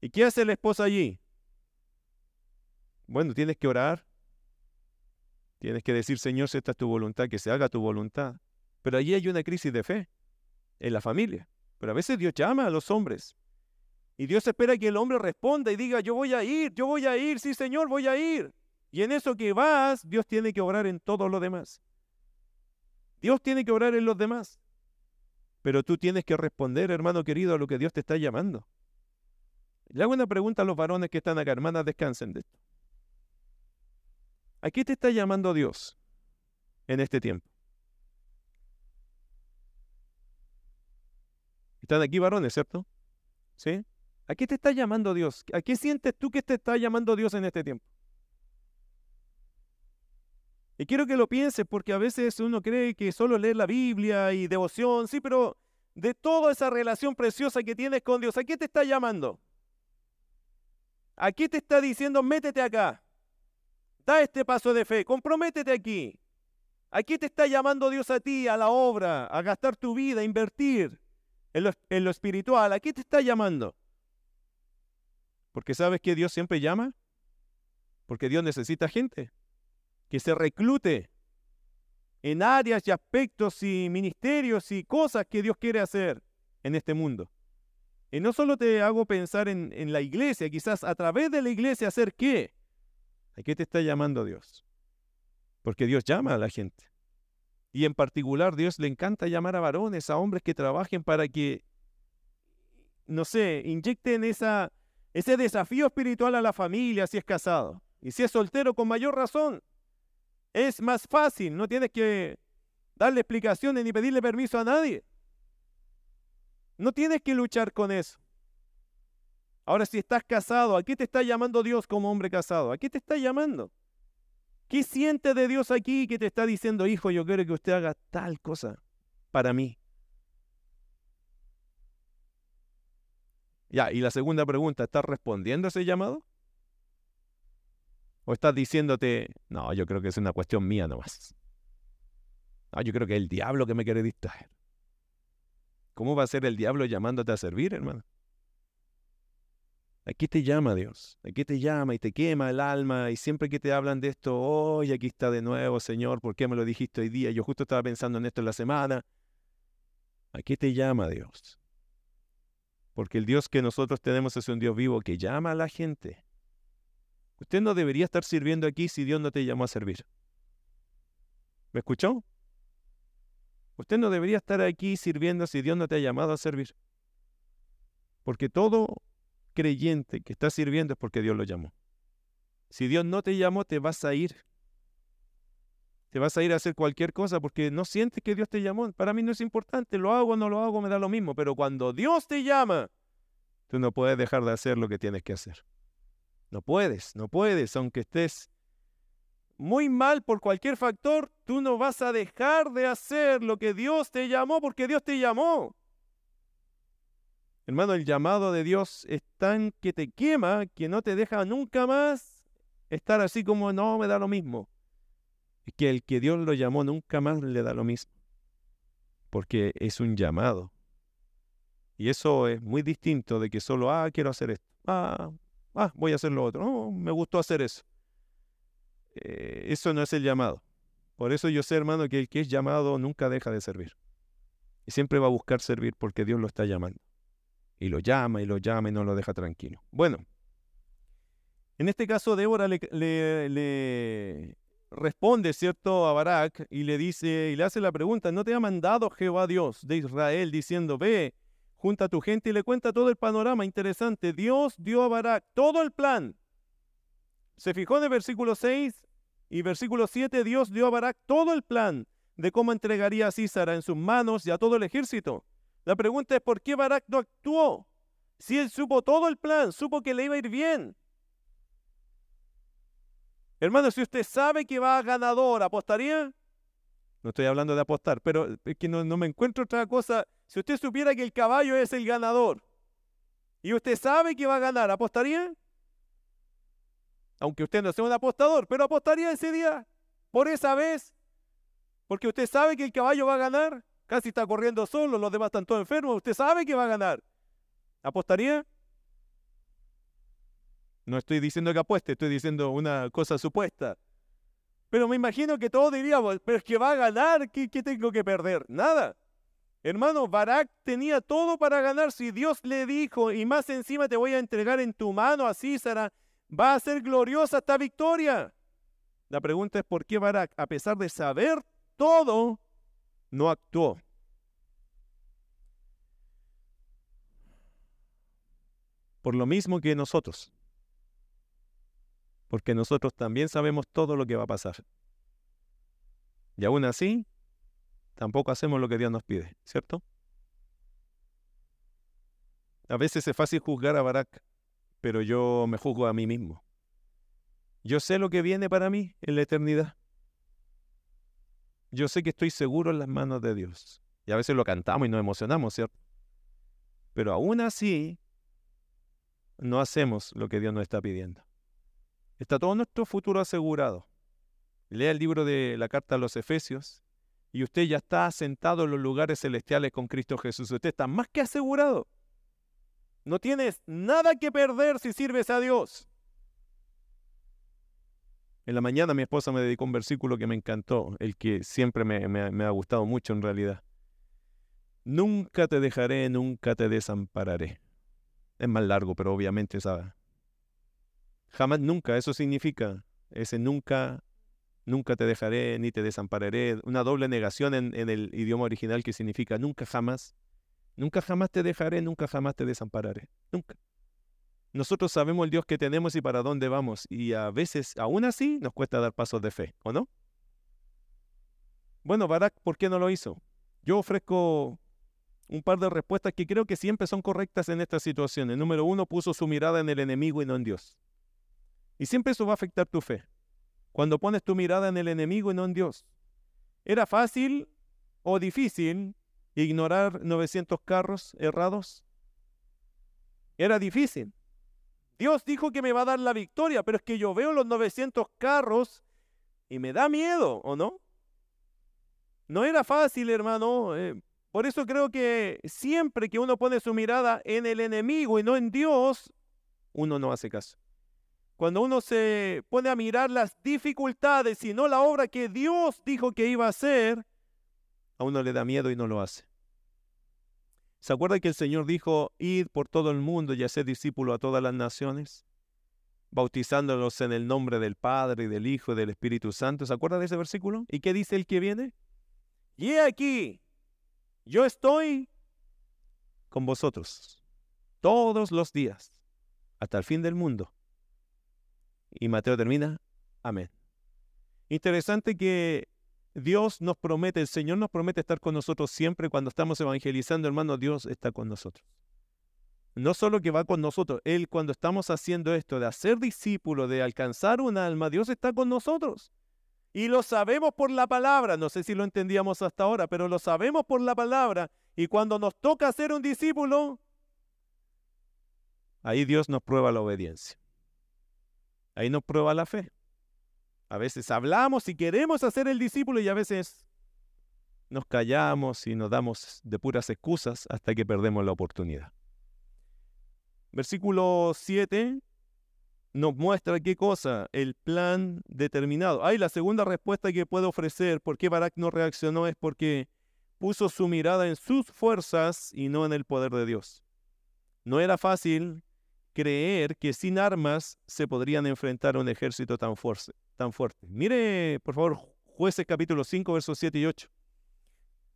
[0.00, 1.18] ¿Y qué hace la esposa allí?
[3.08, 4.07] Bueno, tienes que orar,
[5.58, 8.36] Tienes que decir, Señor, si esta es tu voluntad, que se haga tu voluntad.
[8.82, 10.08] Pero allí hay una crisis de fe
[10.78, 11.48] en la familia.
[11.78, 13.36] Pero a veces Dios llama a los hombres.
[14.16, 17.06] Y Dios espera que el hombre responda y diga, yo voy a ir, yo voy
[17.06, 18.52] a ir, sí Señor, voy a ir.
[18.90, 21.80] Y en eso que vas, Dios tiene que obrar en todo lo demás.
[23.20, 24.60] Dios tiene que obrar en los demás.
[25.62, 28.66] Pero tú tienes que responder, hermano querido, a lo que Dios te está llamando.
[29.88, 32.58] Le hago una pregunta a los varones que están acá, hermanas, descansen de esto.
[34.60, 35.96] ¿A qué te está llamando Dios
[36.86, 37.48] en este tiempo?
[41.82, 42.84] Están aquí varones, ¿cierto?
[43.56, 43.84] ¿Sí?
[44.26, 45.44] ¿A qué te está llamando Dios?
[45.52, 47.84] ¿A qué sientes tú que te está llamando Dios en este tiempo?
[50.76, 54.32] Y quiero que lo pienses porque a veces uno cree que solo leer la Biblia
[54.32, 55.56] y devoción, sí, pero
[55.94, 59.40] de toda esa relación preciosa que tienes con Dios, ¿a qué te está llamando?
[61.16, 63.02] ¿A qué te está diciendo, métete acá?
[64.08, 66.18] Da este paso de fe, comprométete aquí.
[66.90, 70.24] Aquí te está llamando Dios a ti, a la obra, a gastar tu vida, a
[70.24, 70.98] invertir
[71.52, 72.72] en lo, en lo espiritual.
[72.72, 73.76] Aquí te está llamando.
[75.52, 76.94] Porque sabes que Dios siempre llama.
[78.06, 79.30] Porque Dios necesita gente
[80.08, 81.10] que se reclute
[82.22, 86.22] en áreas y aspectos y ministerios y cosas que Dios quiere hacer
[86.62, 87.30] en este mundo.
[88.10, 91.50] Y no solo te hago pensar en, en la iglesia, quizás a través de la
[91.50, 92.56] iglesia hacer qué.
[93.38, 94.66] ¿A qué te está llamando Dios?
[95.62, 96.90] Porque Dios llama a la gente.
[97.70, 101.64] Y en particular Dios le encanta llamar a varones, a hombres que trabajen para que,
[103.06, 107.80] no sé, inyecten ese desafío espiritual a la familia si es casado.
[108.00, 109.62] Y si es soltero, con mayor razón.
[110.52, 112.40] Es más fácil, no tienes que
[112.96, 115.04] darle explicaciones ni pedirle permiso a nadie.
[116.76, 118.18] No tienes que luchar con eso.
[119.68, 122.72] Ahora, si estás casado, ¿a qué te está llamando Dios como hombre casado?
[122.72, 123.70] ¿A qué te está llamando?
[124.66, 127.92] ¿Qué siente de Dios aquí que te está diciendo, hijo, yo quiero que usted haga
[128.08, 128.82] tal cosa
[129.30, 129.78] para mí?
[133.68, 136.24] Ya, y la segunda pregunta, ¿estás respondiendo a ese llamado?
[138.24, 141.34] ¿O estás diciéndote, no, yo creo que es una cuestión mía nomás?
[142.72, 144.48] No, yo creo que es el diablo que me quiere distraer.
[145.92, 148.02] ¿Cómo va a ser el diablo llamándote a servir, hermano?
[150.08, 153.60] Aquí te llama Dios, aquí te llama y te quema el alma y siempre que
[153.60, 157.02] te hablan de esto, hoy aquí está de nuevo, Señor, ¿por qué me lo dijiste
[157.02, 157.30] hoy día?
[157.30, 159.04] Yo justo estaba pensando en esto en la semana.
[160.32, 161.58] Aquí te llama Dios.
[162.94, 166.24] Porque el Dios que nosotros tenemos es un Dios vivo que llama a la gente.
[167.38, 170.06] Usted no debería estar sirviendo aquí si Dios no te llamó a servir.
[171.72, 172.24] ¿Me escuchó?
[173.76, 176.74] Usted no debería estar aquí sirviendo si Dios no te ha llamado a servir.
[178.24, 179.02] Porque todo
[179.58, 181.74] creyente que está sirviendo es porque Dios lo llamó.
[182.70, 184.36] Si Dios no te llamó, te vas a ir.
[186.10, 188.92] Te vas a ir a hacer cualquier cosa porque no sientes que Dios te llamó.
[188.92, 191.34] Para mí no es importante, lo hago o no lo hago, me da lo mismo.
[191.34, 192.88] Pero cuando Dios te llama,
[193.66, 195.64] tú no puedes dejar de hacer lo que tienes que hacer.
[196.50, 198.52] No puedes, no puedes, aunque estés
[199.56, 204.12] muy mal por cualquier factor, tú no vas a dejar de hacer lo que Dios
[204.12, 205.74] te llamó porque Dios te llamó.
[207.68, 211.86] Hermano, el llamado de Dios es tan que te quema que no te deja nunca
[211.86, 212.42] más
[212.88, 214.70] estar así como no me da lo mismo.
[215.66, 218.10] Es que el que Dios lo llamó nunca más le da lo mismo.
[219.28, 220.72] Porque es un llamado.
[221.98, 224.64] Y eso es muy distinto de que solo, ah, quiero hacer esto.
[224.86, 225.30] Ah,
[225.74, 226.64] ah, voy a hacer lo otro.
[226.64, 227.82] Oh, me gustó hacer eso.
[229.14, 230.62] Eh, eso no es el llamado.
[231.16, 233.92] Por eso yo sé, hermano, que el que es llamado nunca deja de servir.
[234.86, 236.98] Y siempre va a buscar servir porque Dios lo está llamando.
[237.78, 239.82] Y lo llama y lo llama y no lo deja tranquilo.
[239.90, 240.18] Bueno,
[241.78, 244.56] en este caso Débora le, le
[244.90, 248.60] responde, ¿cierto?, a Barak y le dice, y le hace la pregunta, ¿no te ha
[248.60, 251.34] mandado Jehová Dios de Israel diciendo, ve,
[251.76, 254.32] junta a tu gente y le cuenta todo el panorama interesante?
[254.32, 256.36] Dios dio a Barak todo el plan.
[257.56, 259.06] Se fijó en el versículo 6
[259.50, 262.06] y versículo 7, Dios dio a Barak todo el plan
[262.36, 265.44] de cómo entregaría a Císara en sus manos y a todo el ejército.
[265.88, 267.86] La pregunta es, ¿por qué Barak no actuó?
[268.38, 270.94] Si él supo todo el plan, supo que le iba a ir bien.
[273.58, 276.30] Hermano, si usted sabe que va a ganador, ¿apostaría?
[277.22, 280.26] No estoy hablando de apostar, pero es que no, no me encuentro otra cosa.
[280.46, 282.62] Si usted supiera que el caballo es el ganador
[283.62, 285.54] y usted sabe que va a ganar, ¿apostaría?
[287.40, 289.86] aunque usted no sea un apostador, pero apostaría ese día,
[290.30, 291.14] por esa vez,
[292.06, 295.46] porque usted sabe que el caballo va a ganar, casi está corriendo solo, los demás
[295.46, 297.22] están todos enfermos, usted sabe que va a ganar.
[298.02, 298.66] ¿Apostaría?
[301.04, 303.96] No estoy diciendo que apueste, estoy diciendo una cosa supuesta.
[304.90, 308.24] Pero me imagino que todos diríamos, pero es que va a ganar, ¿qué, tengo que
[308.24, 308.64] perder?
[308.68, 309.16] Nada.
[309.82, 314.32] Hermano, Barak tenía todo para ganar si Dios le dijo, y más encima te voy
[314.32, 316.12] a entregar en tu mano a Císara
[316.48, 318.52] Va a ser gloriosa esta victoria.
[319.28, 321.62] La pregunta es por qué Barak, a pesar de saber
[321.96, 322.58] todo,
[323.30, 324.00] no actuó.
[329.22, 330.52] Por lo mismo que nosotros.
[332.48, 334.76] Porque nosotros también sabemos todo lo que va a pasar.
[336.56, 337.26] Y aún así,
[338.14, 340.02] tampoco hacemos lo que Dios nos pide, ¿cierto?
[342.88, 344.42] A veces es fácil juzgar a Barak
[345.00, 346.64] pero yo me juzgo a mí mismo.
[347.84, 349.96] Yo sé lo que viene para mí en la eternidad.
[351.90, 354.02] Yo sé que estoy seguro en las manos de Dios.
[354.26, 355.98] Y a veces lo cantamos y nos emocionamos, ¿cierto?
[357.14, 358.18] Pero aún así,
[359.56, 361.42] no hacemos lo que Dios nos está pidiendo.
[362.38, 364.06] Está todo nuestro futuro asegurado.
[364.90, 367.02] Lea el libro de la carta a los Efesios
[367.52, 370.70] y usted ya está sentado en los lugares celestiales con Cristo Jesús.
[370.70, 372.06] Usted está más que asegurado.
[373.24, 376.08] No tienes nada que perder si sirves a Dios.
[378.68, 382.04] En la mañana mi esposa me dedicó un versículo que me encantó, el que siempre
[382.04, 383.82] me, ha gustado mucho en realidad.
[385.04, 387.80] Nunca te dejaré, nunca te desampararé.
[388.58, 390.12] Es más largo, pero obviamente sabe.
[391.48, 394.22] Jamás nunca, eso significa, ese nunca,
[394.84, 396.78] nunca te dejaré ni te desampararé.
[396.82, 400.36] Una doble negación en el idioma original que significa nunca jamás.
[400.94, 403.30] Nunca jamás te dejaré, nunca jamás te desampararé.
[403.50, 403.76] Nunca.
[404.72, 407.06] Nosotros sabemos el Dios que tenemos y para dónde vamos.
[407.08, 410.08] Y a veces, aún así, nos cuesta dar pasos de fe, ¿o no?
[412.02, 413.40] Bueno, Barak, ¿por qué no lo hizo?
[413.82, 414.78] Yo ofrezco
[415.48, 418.56] un par de respuestas que creo que siempre son correctas en estas situaciones.
[418.58, 420.98] Número uno, puso su mirada en el enemigo y no en Dios.
[421.98, 423.24] Y siempre eso va a afectar tu fe.
[423.92, 426.04] Cuando pones tu mirada en el enemigo y no en Dios.
[426.84, 427.68] ¿Era fácil
[428.22, 429.16] o difícil
[429.54, 432.04] ignorar 900 carros errados?
[433.56, 434.32] Era difícil.
[435.18, 437.66] Dios dijo que me va a dar la victoria, pero es que yo veo los
[437.66, 439.02] 900 carros
[439.68, 441.00] y me da miedo, ¿o no?
[442.46, 443.96] No era fácil, hermano.
[443.96, 444.20] Eh,
[444.52, 448.56] por eso creo que siempre que uno pone su mirada en el enemigo y no
[448.56, 449.32] en Dios,
[449.92, 450.78] uno no hace caso.
[451.56, 456.32] Cuando uno se pone a mirar las dificultades y no la obra que Dios dijo
[456.32, 457.26] que iba a hacer,
[458.16, 459.44] a uno le da miedo y no lo hace.
[461.00, 464.38] ¿Se acuerda que el Señor dijo, id por todo el mundo y hacer discípulo a
[464.38, 465.46] todas las naciones?
[466.30, 469.86] Bautizándolos en el nombre del Padre y del Hijo y del Espíritu Santo.
[469.86, 470.84] ¿Se acuerda de ese versículo?
[470.88, 471.94] ¿Y qué dice el que viene?
[472.76, 473.60] Y he aquí,
[474.44, 475.28] yo estoy
[476.48, 477.42] con vosotros
[478.00, 479.12] todos los días
[479.80, 480.72] hasta el fin del mundo.
[482.10, 483.00] Y Mateo termina,
[483.42, 483.70] amén.
[484.68, 485.88] Interesante que
[486.34, 490.76] Dios nos promete, el Señor nos promete estar con nosotros siempre cuando estamos evangelizando, hermano,
[490.76, 491.84] Dios está con nosotros.
[492.94, 497.02] No solo que va con nosotros, Él cuando estamos haciendo esto de hacer discípulo, de
[497.02, 499.32] alcanzar un alma, Dios está con nosotros.
[499.92, 503.38] Y lo sabemos por la palabra, no sé si lo entendíamos hasta ahora, pero lo
[503.38, 504.70] sabemos por la palabra.
[504.96, 507.00] Y cuando nos toca ser un discípulo,
[509.02, 510.58] ahí Dios nos prueba la obediencia.
[511.94, 512.92] Ahí nos prueba la fe.
[513.88, 516.84] A veces hablamos y queremos hacer el discípulo y a veces
[517.88, 522.12] nos callamos y nos damos de puras excusas hasta que perdemos la oportunidad.
[523.72, 525.20] Versículo 7
[526.12, 529.24] nos muestra qué cosa, el plan determinado.
[529.24, 533.08] Hay la segunda respuesta que puede ofrecer por qué Barak no reaccionó es porque
[533.58, 537.04] puso su mirada en sus fuerzas y no en el poder de Dios.
[537.84, 538.82] No era fácil
[539.32, 544.06] creer que sin armas se podrían enfrentar a un ejército tan fuerte tan fuerte.
[544.08, 547.28] Mire, por favor, jueces capítulo 5, versos 7 y 8.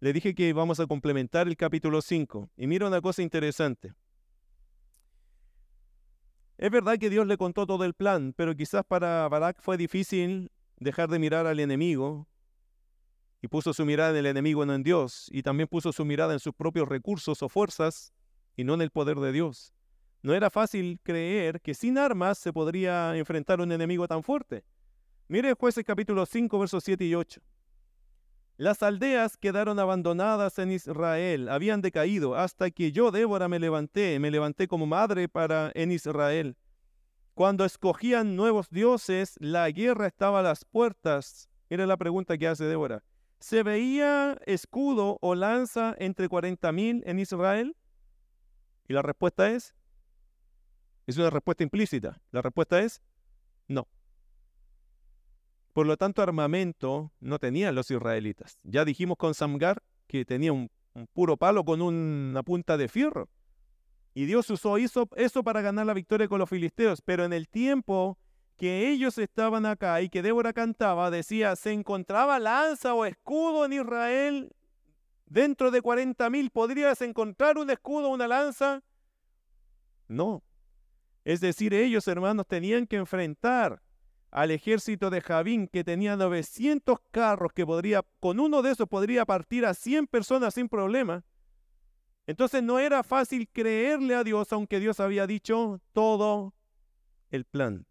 [0.00, 2.50] Le dije que vamos a complementar el capítulo 5.
[2.56, 3.94] Y mira una cosa interesante.
[6.58, 10.50] Es verdad que Dios le contó todo el plan, pero quizás para Barak fue difícil
[10.76, 12.28] dejar de mirar al enemigo
[13.40, 16.32] y puso su mirada en el enemigo, no en Dios, y también puso su mirada
[16.32, 18.12] en sus propios recursos o fuerzas
[18.56, 19.72] y no en el poder de Dios.
[20.22, 24.64] No era fácil creer que sin armas se podría enfrentar a un enemigo tan fuerte.
[25.32, 27.40] Mire jueces capítulo 5, versos 7 y 8.
[28.58, 34.30] Las aldeas quedaron abandonadas en Israel, habían decaído, hasta que yo, Débora, me levanté, me
[34.30, 36.58] levanté como madre para en Israel.
[37.32, 41.48] Cuando escogían nuevos dioses, la guerra estaba a las puertas.
[41.70, 43.02] Mira la pregunta que hace Débora.
[43.40, 47.74] ¿Se veía escudo o lanza entre cuarenta mil en Israel?
[48.86, 49.74] Y la respuesta es,
[51.06, 52.20] es una respuesta implícita.
[52.32, 53.00] La respuesta es,
[53.66, 53.88] no.
[55.72, 58.58] Por lo tanto, armamento no tenían los israelitas.
[58.62, 60.70] Ya dijimos con Samgar que tenía un,
[61.14, 63.28] puro palo con una punta de fierro.
[64.14, 65.06] Y Dios usó eso,
[65.42, 67.00] para ganar la victoria con los filisteos.
[67.00, 68.18] Pero en el tiempo
[68.58, 73.72] que ellos estaban acá y que Débora cantaba, decía, ¿se encontraba lanza o escudo en
[73.72, 74.54] Israel?
[75.24, 78.82] Dentro de 40 mil, ¿podrías encontrar un escudo o una lanza?
[80.06, 80.42] No.
[81.24, 83.80] Es decir, ellos, hermanos, tenían que enfrentar
[84.32, 89.26] al ejército de Javín que tenía 900 carros que podría, con uno de esos podría
[89.26, 91.22] partir a 100 personas sin problema.
[92.26, 96.54] Entonces no era fácil creerle a Dios aunque Dios había dicho todo
[97.30, 97.86] el plan.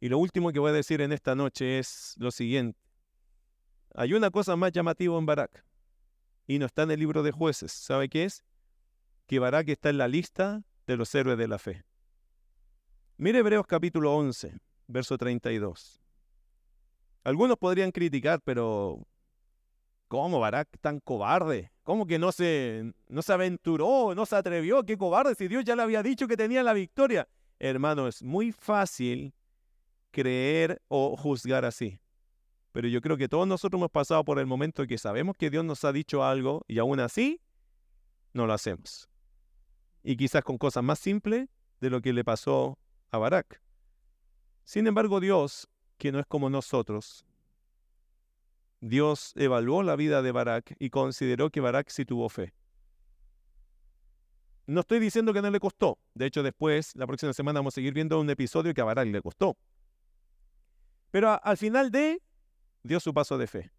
[0.00, 2.78] Y lo último que voy a decir en esta noche es lo siguiente.
[3.94, 5.64] Hay una cosa más llamativa en Barak
[6.48, 7.70] y no está en el libro de jueces.
[7.70, 8.44] ¿Sabe qué es?
[9.28, 11.84] Que Barak está en la lista de los héroes de la fe.
[13.16, 16.00] Mire Hebreos capítulo 11 verso 32.
[17.24, 19.06] Algunos podrían criticar, pero
[20.08, 21.72] ¿cómo Barak tan cobarde?
[21.82, 24.84] ¿Cómo que no se, no se aventuró, no se atrevió?
[24.84, 25.34] ¡Qué cobarde!
[25.34, 27.28] Si Dios ya le había dicho que tenía la victoria.
[27.58, 29.34] Hermano, es muy fácil
[30.10, 32.00] creer o juzgar así.
[32.72, 35.64] Pero yo creo que todos nosotros hemos pasado por el momento que sabemos que Dios
[35.64, 37.40] nos ha dicho algo y aún así
[38.32, 39.08] no lo hacemos.
[40.02, 41.48] y quizás con cosas más simples
[41.80, 42.78] de lo que le pasó
[43.10, 43.63] a Barak.
[44.64, 47.24] Sin embargo, Dios, que no es como nosotros,
[48.80, 52.52] Dios evaluó la vida de Barak y consideró que Barak sí tuvo fe.
[54.66, 55.98] No estoy diciendo que no le costó.
[56.14, 59.08] De hecho, después, la próxima semana, vamos a seguir viendo un episodio que a Barak
[59.08, 59.56] le costó.
[61.10, 62.22] Pero al final de,
[62.82, 63.70] dio su paso de fe.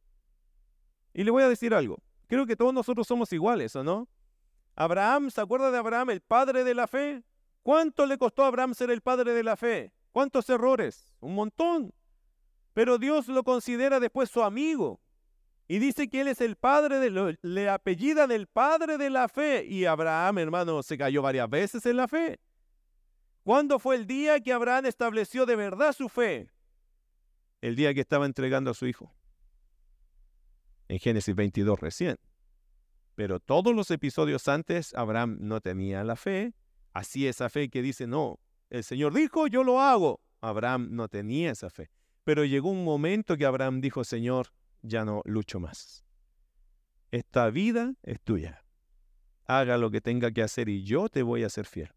[1.14, 2.02] Y le voy a decir algo.
[2.28, 4.08] Creo que todos nosotros somos iguales, ¿o no?
[4.76, 7.24] Abraham, ¿se acuerda de Abraham, el padre de la fe?
[7.64, 9.95] ¿Cuánto le costó a Abraham ser el padre de la fe?
[10.16, 11.14] ¿Cuántos errores?
[11.20, 11.94] Un montón.
[12.72, 15.02] Pero Dios lo considera después su amigo.
[15.68, 19.66] Y dice que él es el padre de le apellida del padre de la fe.
[19.66, 22.40] Y Abraham, hermano, se cayó varias veces en la fe.
[23.44, 26.50] ¿Cuándo fue el día que Abraham estableció de verdad su fe?
[27.60, 29.14] El día que estaba entregando a su hijo.
[30.88, 32.16] En Génesis 22 recién.
[33.16, 36.54] Pero todos los episodios antes, Abraham no tenía la fe.
[36.94, 38.40] Así esa fe que dice, no,
[38.76, 40.22] el Señor dijo, yo lo hago.
[40.42, 41.90] Abraham no tenía esa fe.
[42.24, 44.48] Pero llegó un momento que Abraham dijo, Señor,
[44.82, 46.06] ya no lucho más.
[47.12, 48.64] Esta vida es tuya.
[49.46, 51.92] Haga lo que tenga que hacer y yo te voy a ser fiel.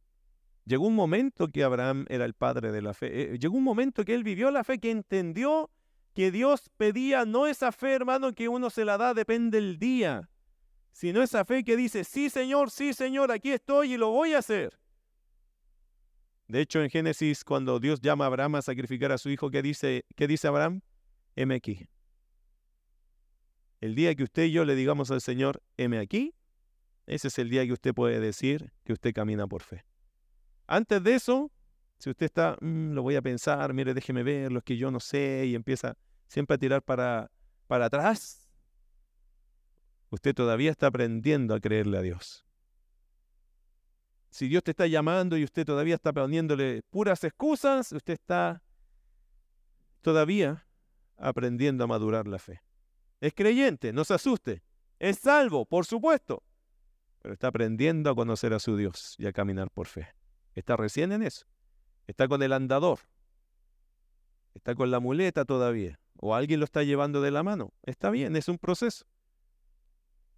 [0.64, 3.34] Llegó un momento que Abraham era el padre de la fe.
[3.34, 5.70] Eh, llegó un momento que él vivió la fe, que entendió
[6.14, 10.30] que Dios pedía no esa fe, hermano, que uno se la da, depende del día,
[10.92, 14.38] sino esa fe que dice, sí Señor, sí Señor, aquí estoy y lo voy a
[14.38, 14.77] hacer.
[16.48, 19.60] De hecho, en Génesis, cuando Dios llama a Abraham a sacrificar a su hijo, ¿qué
[19.60, 20.80] dice, qué dice Abraham?
[21.36, 21.86] Heme aquí.
[23.82, 26.34] El día que usted y yo le digamos al Señor, heme aquí,
[27.06, 29.84] ese es el día que usted puede decir que usted camina por fe.
[30.66, 31.52] Antes de eso,
[31.98, 35.00] si usted está, mm, lo voy a pensar, mire, déjeme ver, lo que yo no
[35.00, 37.30] sé, y empieza siempre a tirar para,
[37.66, 38.48] para atrás,
[40.08, 42.47] usted todavía está aprendiendo a creerle a Dios.
[44.38, 48.62] Si Dios te está llamando y usted todavía está poniéndole puras excusas, usted está
[50.00, 50.64] todavía
[51.16, 52.62] aprendiendo a madurar la fe.
[53.20, 54.62] Es creyente, no se asuste.
[55.00, 56.44] Es salvo, por supuesto.
[57.18, 60.06] Pero está aprendiendo a conocer a su Dios y a caminar por fe.
[60.54, 61.44] Está recién en eso.
[62.06, 63.00] Está con el andador.
[64.54, 65.98] Está con la muleta todavía.
[66.16, 67.72] O alguien lo está llevando de la mano.
[67.82, 69.04] Está bien, es un proceso.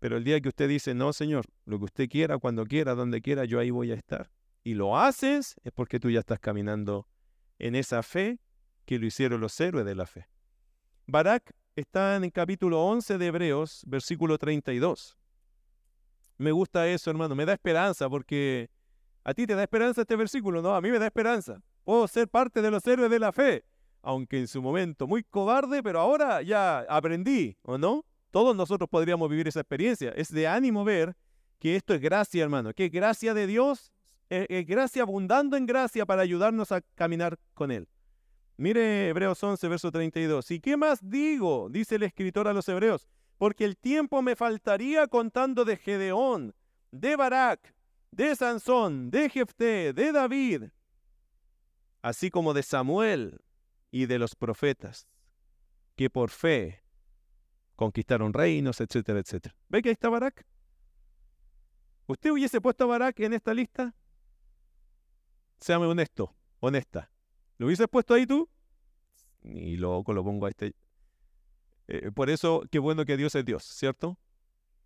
[0.00, 3.20] Pero el día que usted dice, no, Señor, lo que usted quiera, cuando quiera, donde
[3.20, 4.30] quiera, yo ahí voy a estar.
[4.64, 7.06] Y lo haces, es porque tú ya estás caminando
[7.58, 8.40] en esa fe
[8.86, 10.26] que lo hicieron los héroes de la fe.
[11.06, 15.18] Barak está en el capítulo 11 de Hebreos, versículo 32.
[16.38, 18.70] Me gusta eso, hermano, me da esperanza porque
[19.22, 20.74] a ti te da esperanza este versículo, ¿no?
[20.74, 21.62] A mí me da esperanza.
[21.84, 23.64] Puedo ser parte de los héroes de la fe,
[24.00, 28.06] aunque en su momento muy cobarde, pero ahora ya aprendí, ¿o no?
[28.30, 30.10] Todos nosotros podríamos vivir esa experiencia.
[30.16, 31.16] Es de ánimo ver
[31.58, 33.92] que esto es gracia, hermano, que gracia de Dios,
[34.28, 37.88] es, eh, eh, gracia abundando en gracia para ayudarnos a caminar con Él.
[38.56, 40.50] Mire Hebreos 11, verso 32.
[40.50, 41.68] ¿Y qué más digo?
[41.70, 43.08] Dice el escritor a los hebreos.
[43.38, 46.54] Porque el tiempo me faltaría contando de Gedeón,
[46.90, 47.74] de Barak,
[48.10, 50.64] de Sansón, de Jefté, de David,
[52.02, 53.40] así como de Samuel
[53.90, 55.08] y de los profetas,
[55.96, 56.82] que por fe
[57.80, 59.56] conquistaron reinos, etcétera, etcétera.
[59.70, 60.44] ¿Ve que ahí está Barak?
[62.06, 63.94] ¿Usted hubiese puesto a Barak en esta lista?
[65.58, 67.10] Séame honesto, honesta.
[67.56, 68.50] ¿Lo hubieses puesto ahí tú?
[69.40, 70.74] Ni loco lo pongo a este.
[71.88, 74.18] Eh, por eso, qué bueno que Dios es Dios, ¿cierto?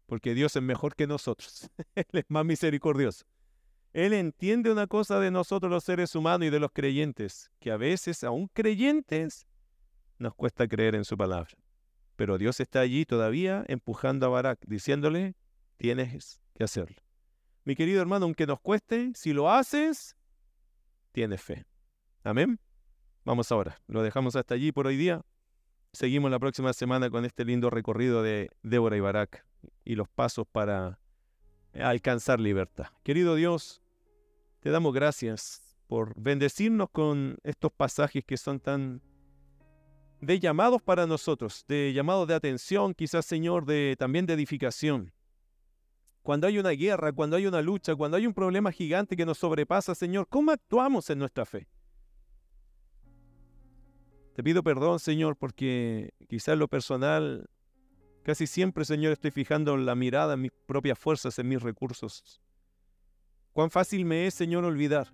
[0.07, 1.69] Porque Dios es mejor que nosotros.
[1.97, 3.25] Él es más misericordioso.
[3.93, 7.77] Él entiende una cosa de nosotros los seres humanos y de los creyentes, que a
[7.77, 9.49] veces, aún creyentes,
[10.17, 11.57] nos cuesta creer en su palabra.
[12.17, 15.35] Pero Dios está allí todavía empujando a Barak, diciéndole,
[15.77, 16.97] tienes que hacerlo.
[17.65, 20.17] Mi querido hermano, aunque nos cueste, si lo haces,
[21.13, 21.65] tienes fe.
[22.23, 22.61] Amén.
[23.25, 23.81] Vamos ahora.
[23.87, 25.23] Lo dejamos hasta allí por hoy día.
[25.93, 29.47] Seguimos la próxima semana con este lindo recorrido de Débora y Barak
[29.85, 30.99] y los pasos para
[31.73, 32.89] alcanzar libertad.
[33.03, 33.81] Querido Dios,
[34.61, 39.03] te damos gracias por bendecirnos con estos pasajes que son tan
[40.25, 45.13] de llamados para nosotros, de llamados de atención, quizás Señor, de también de edificación.
[46.23, 49.39] Cuando hay una guerra, cuando hay una lucha, cuando hay un problema gigante que nos
[49.39, 51.69] sobrepasa, Señor, ¿cómo actuamos en nuestra fe?
[54.35, 57.49] Te pido perdón, Señor, porque quizás lo personal,
[58.23, 62.41] casi siempre, Señor, estoy fijando la mirada en mis propias fuerzas, en mis recursos.
[63.53, 65.13] Cuán fácil me es, Señor, olvidar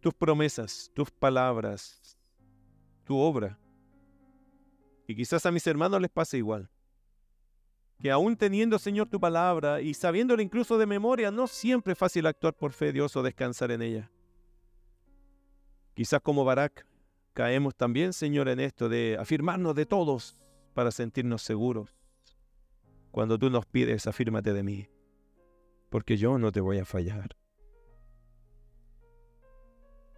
[0.00, 2.18] tus promesas, tus palabras,
[3.04, 3.58] tu obra.
[5.06, 6.70] Y quizás a mis hermanos les pase igual.
[7.98, 12.26] que aún teniendo, Señor, tu palabra y sabiéndola incluso de memoria, no siempre es fácil
[12.26, 14.10] actuar por fe, Dios, o descansar en ella.
[15.94, 16.84] Quizás como Barak
[17.32, 20.36] caemos también, Señor, en esto de afirmarnos de todos
[20.74, 21.94] para sentirnos seguros.
[23.12, 24.88] Cuando tú nos pides, afírmate de mí,
[25.90, 27.36] porque yo no te voy a fallar.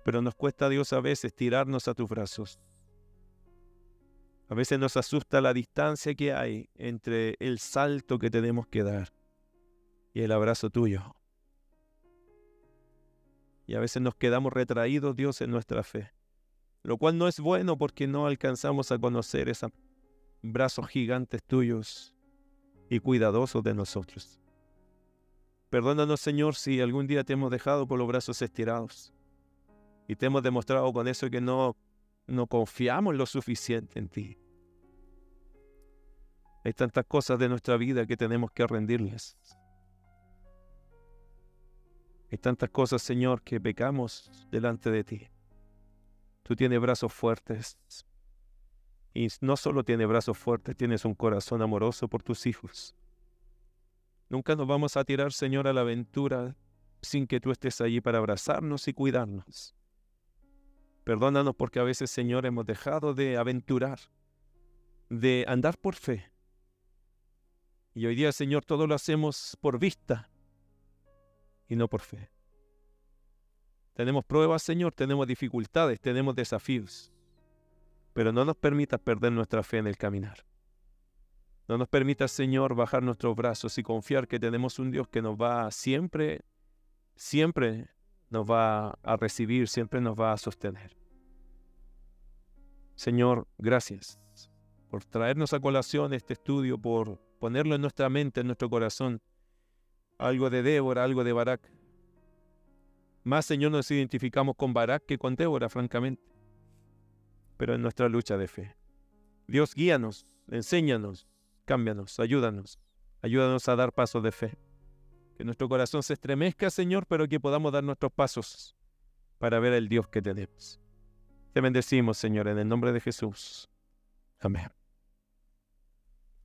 [0.04, 2.60] Pero nos cuesta, Dios, a veces tirarnos a tus brazos.
[4.54, 9.12] A veces nos asusta la distancia que hay entre el salto que tenemos que dar
[10.12, 11.16] y el abrazo tuyo.
[13.66, 16.12] Y a veces nos quedamos retraídos, Dios, en nuestra fe.
[16.84, 19.72] Lo cual no es bueno porque no alcanzamos a conocer esos
[20.40, 22.14] brazos gigantes tuyos
[22.88, 24.40] y cuidadosos de nosotros.
[25.68, 29.12] Perdónanos, Señor, si algún día te hemos dejado por los brazos estirados
[30.06, 31.76] y te hemos demostrado con eso que no,
[32.28, 34.38] no confiamos lo suficiente en ti.
[36.64, 39.36] Hay tantas cosas de nuestra vida que tenemos que rendirles.
[42.32, 45.28] Hay tantas cosas, Señor, que pecamos delante de ti.
[46.42, 47.78] Tú tienes brazos fuertes.
[49.12, 52.96] Y no solo tienes brazos fuertes, tienes un corazón amoroso por tus hijos.
[54.28, 56.56] Nunca nos vamos a tirar, Señor, a la aventura
[57.02, 59.74] sin que tú estés allí para abrazarnos y cuidarnos.
[61.04, 64.00] Perdónanos porque a veces, Señor, hemos dejado de aventurar,
[65.10, 66.33] de andar por fe.
[67.94, 70.28] Y hoy día, Señor, todo lo hacemos por vista,
[71.68, 72.28] y no por fe.
[73.94, 77.12] Tenemos pruebas, Señor, tenemos dificultades, tenemos desafíos,
[78.12, 80.44] pero no nos permitas perder nuestra fe en el caminar.
[81.68, 85.36] No nos permitas, Señor, bajar nuestros brazos y confiar que tenemos un Dios que nos
[85.40, 86.42] va siempre,
[87.14, 87.88] siempre
[88.28, 90.96] nos va a recibir, siempre nos va a sostener.
[92.96, 94.18] Señor, gracias
[94.90, 99.20] por traernos a colación este estudio, por ponerlo en nuestra mente, en nuestro corazón,
[100.18, 101.70] algo de Débora, algo de Barak.
[103.24, 106.22] Más, Señor, nos identificamos con Barak que con Débora, francamente,
[107.56, 108.76] pero en nuestra lucha de fe.
[109.46, 111.26] Dios, guíanos, enséñanos,
[111.64, 112.78] cámbianos, ayúdanos,
[113.22, 114.58] ayúdanos a dar pasos de fe.
[115.36, 118.76] Que nuestro corazón se estremezca, Señor, pero que podamos dar nuestros pasos
[119.38, 120.80] para ver al Dios que tenemos.
[121.52, 123.68] Te bendecimos, Señor, en el nombre de Jesús.
[124.44, 124.83] Amén.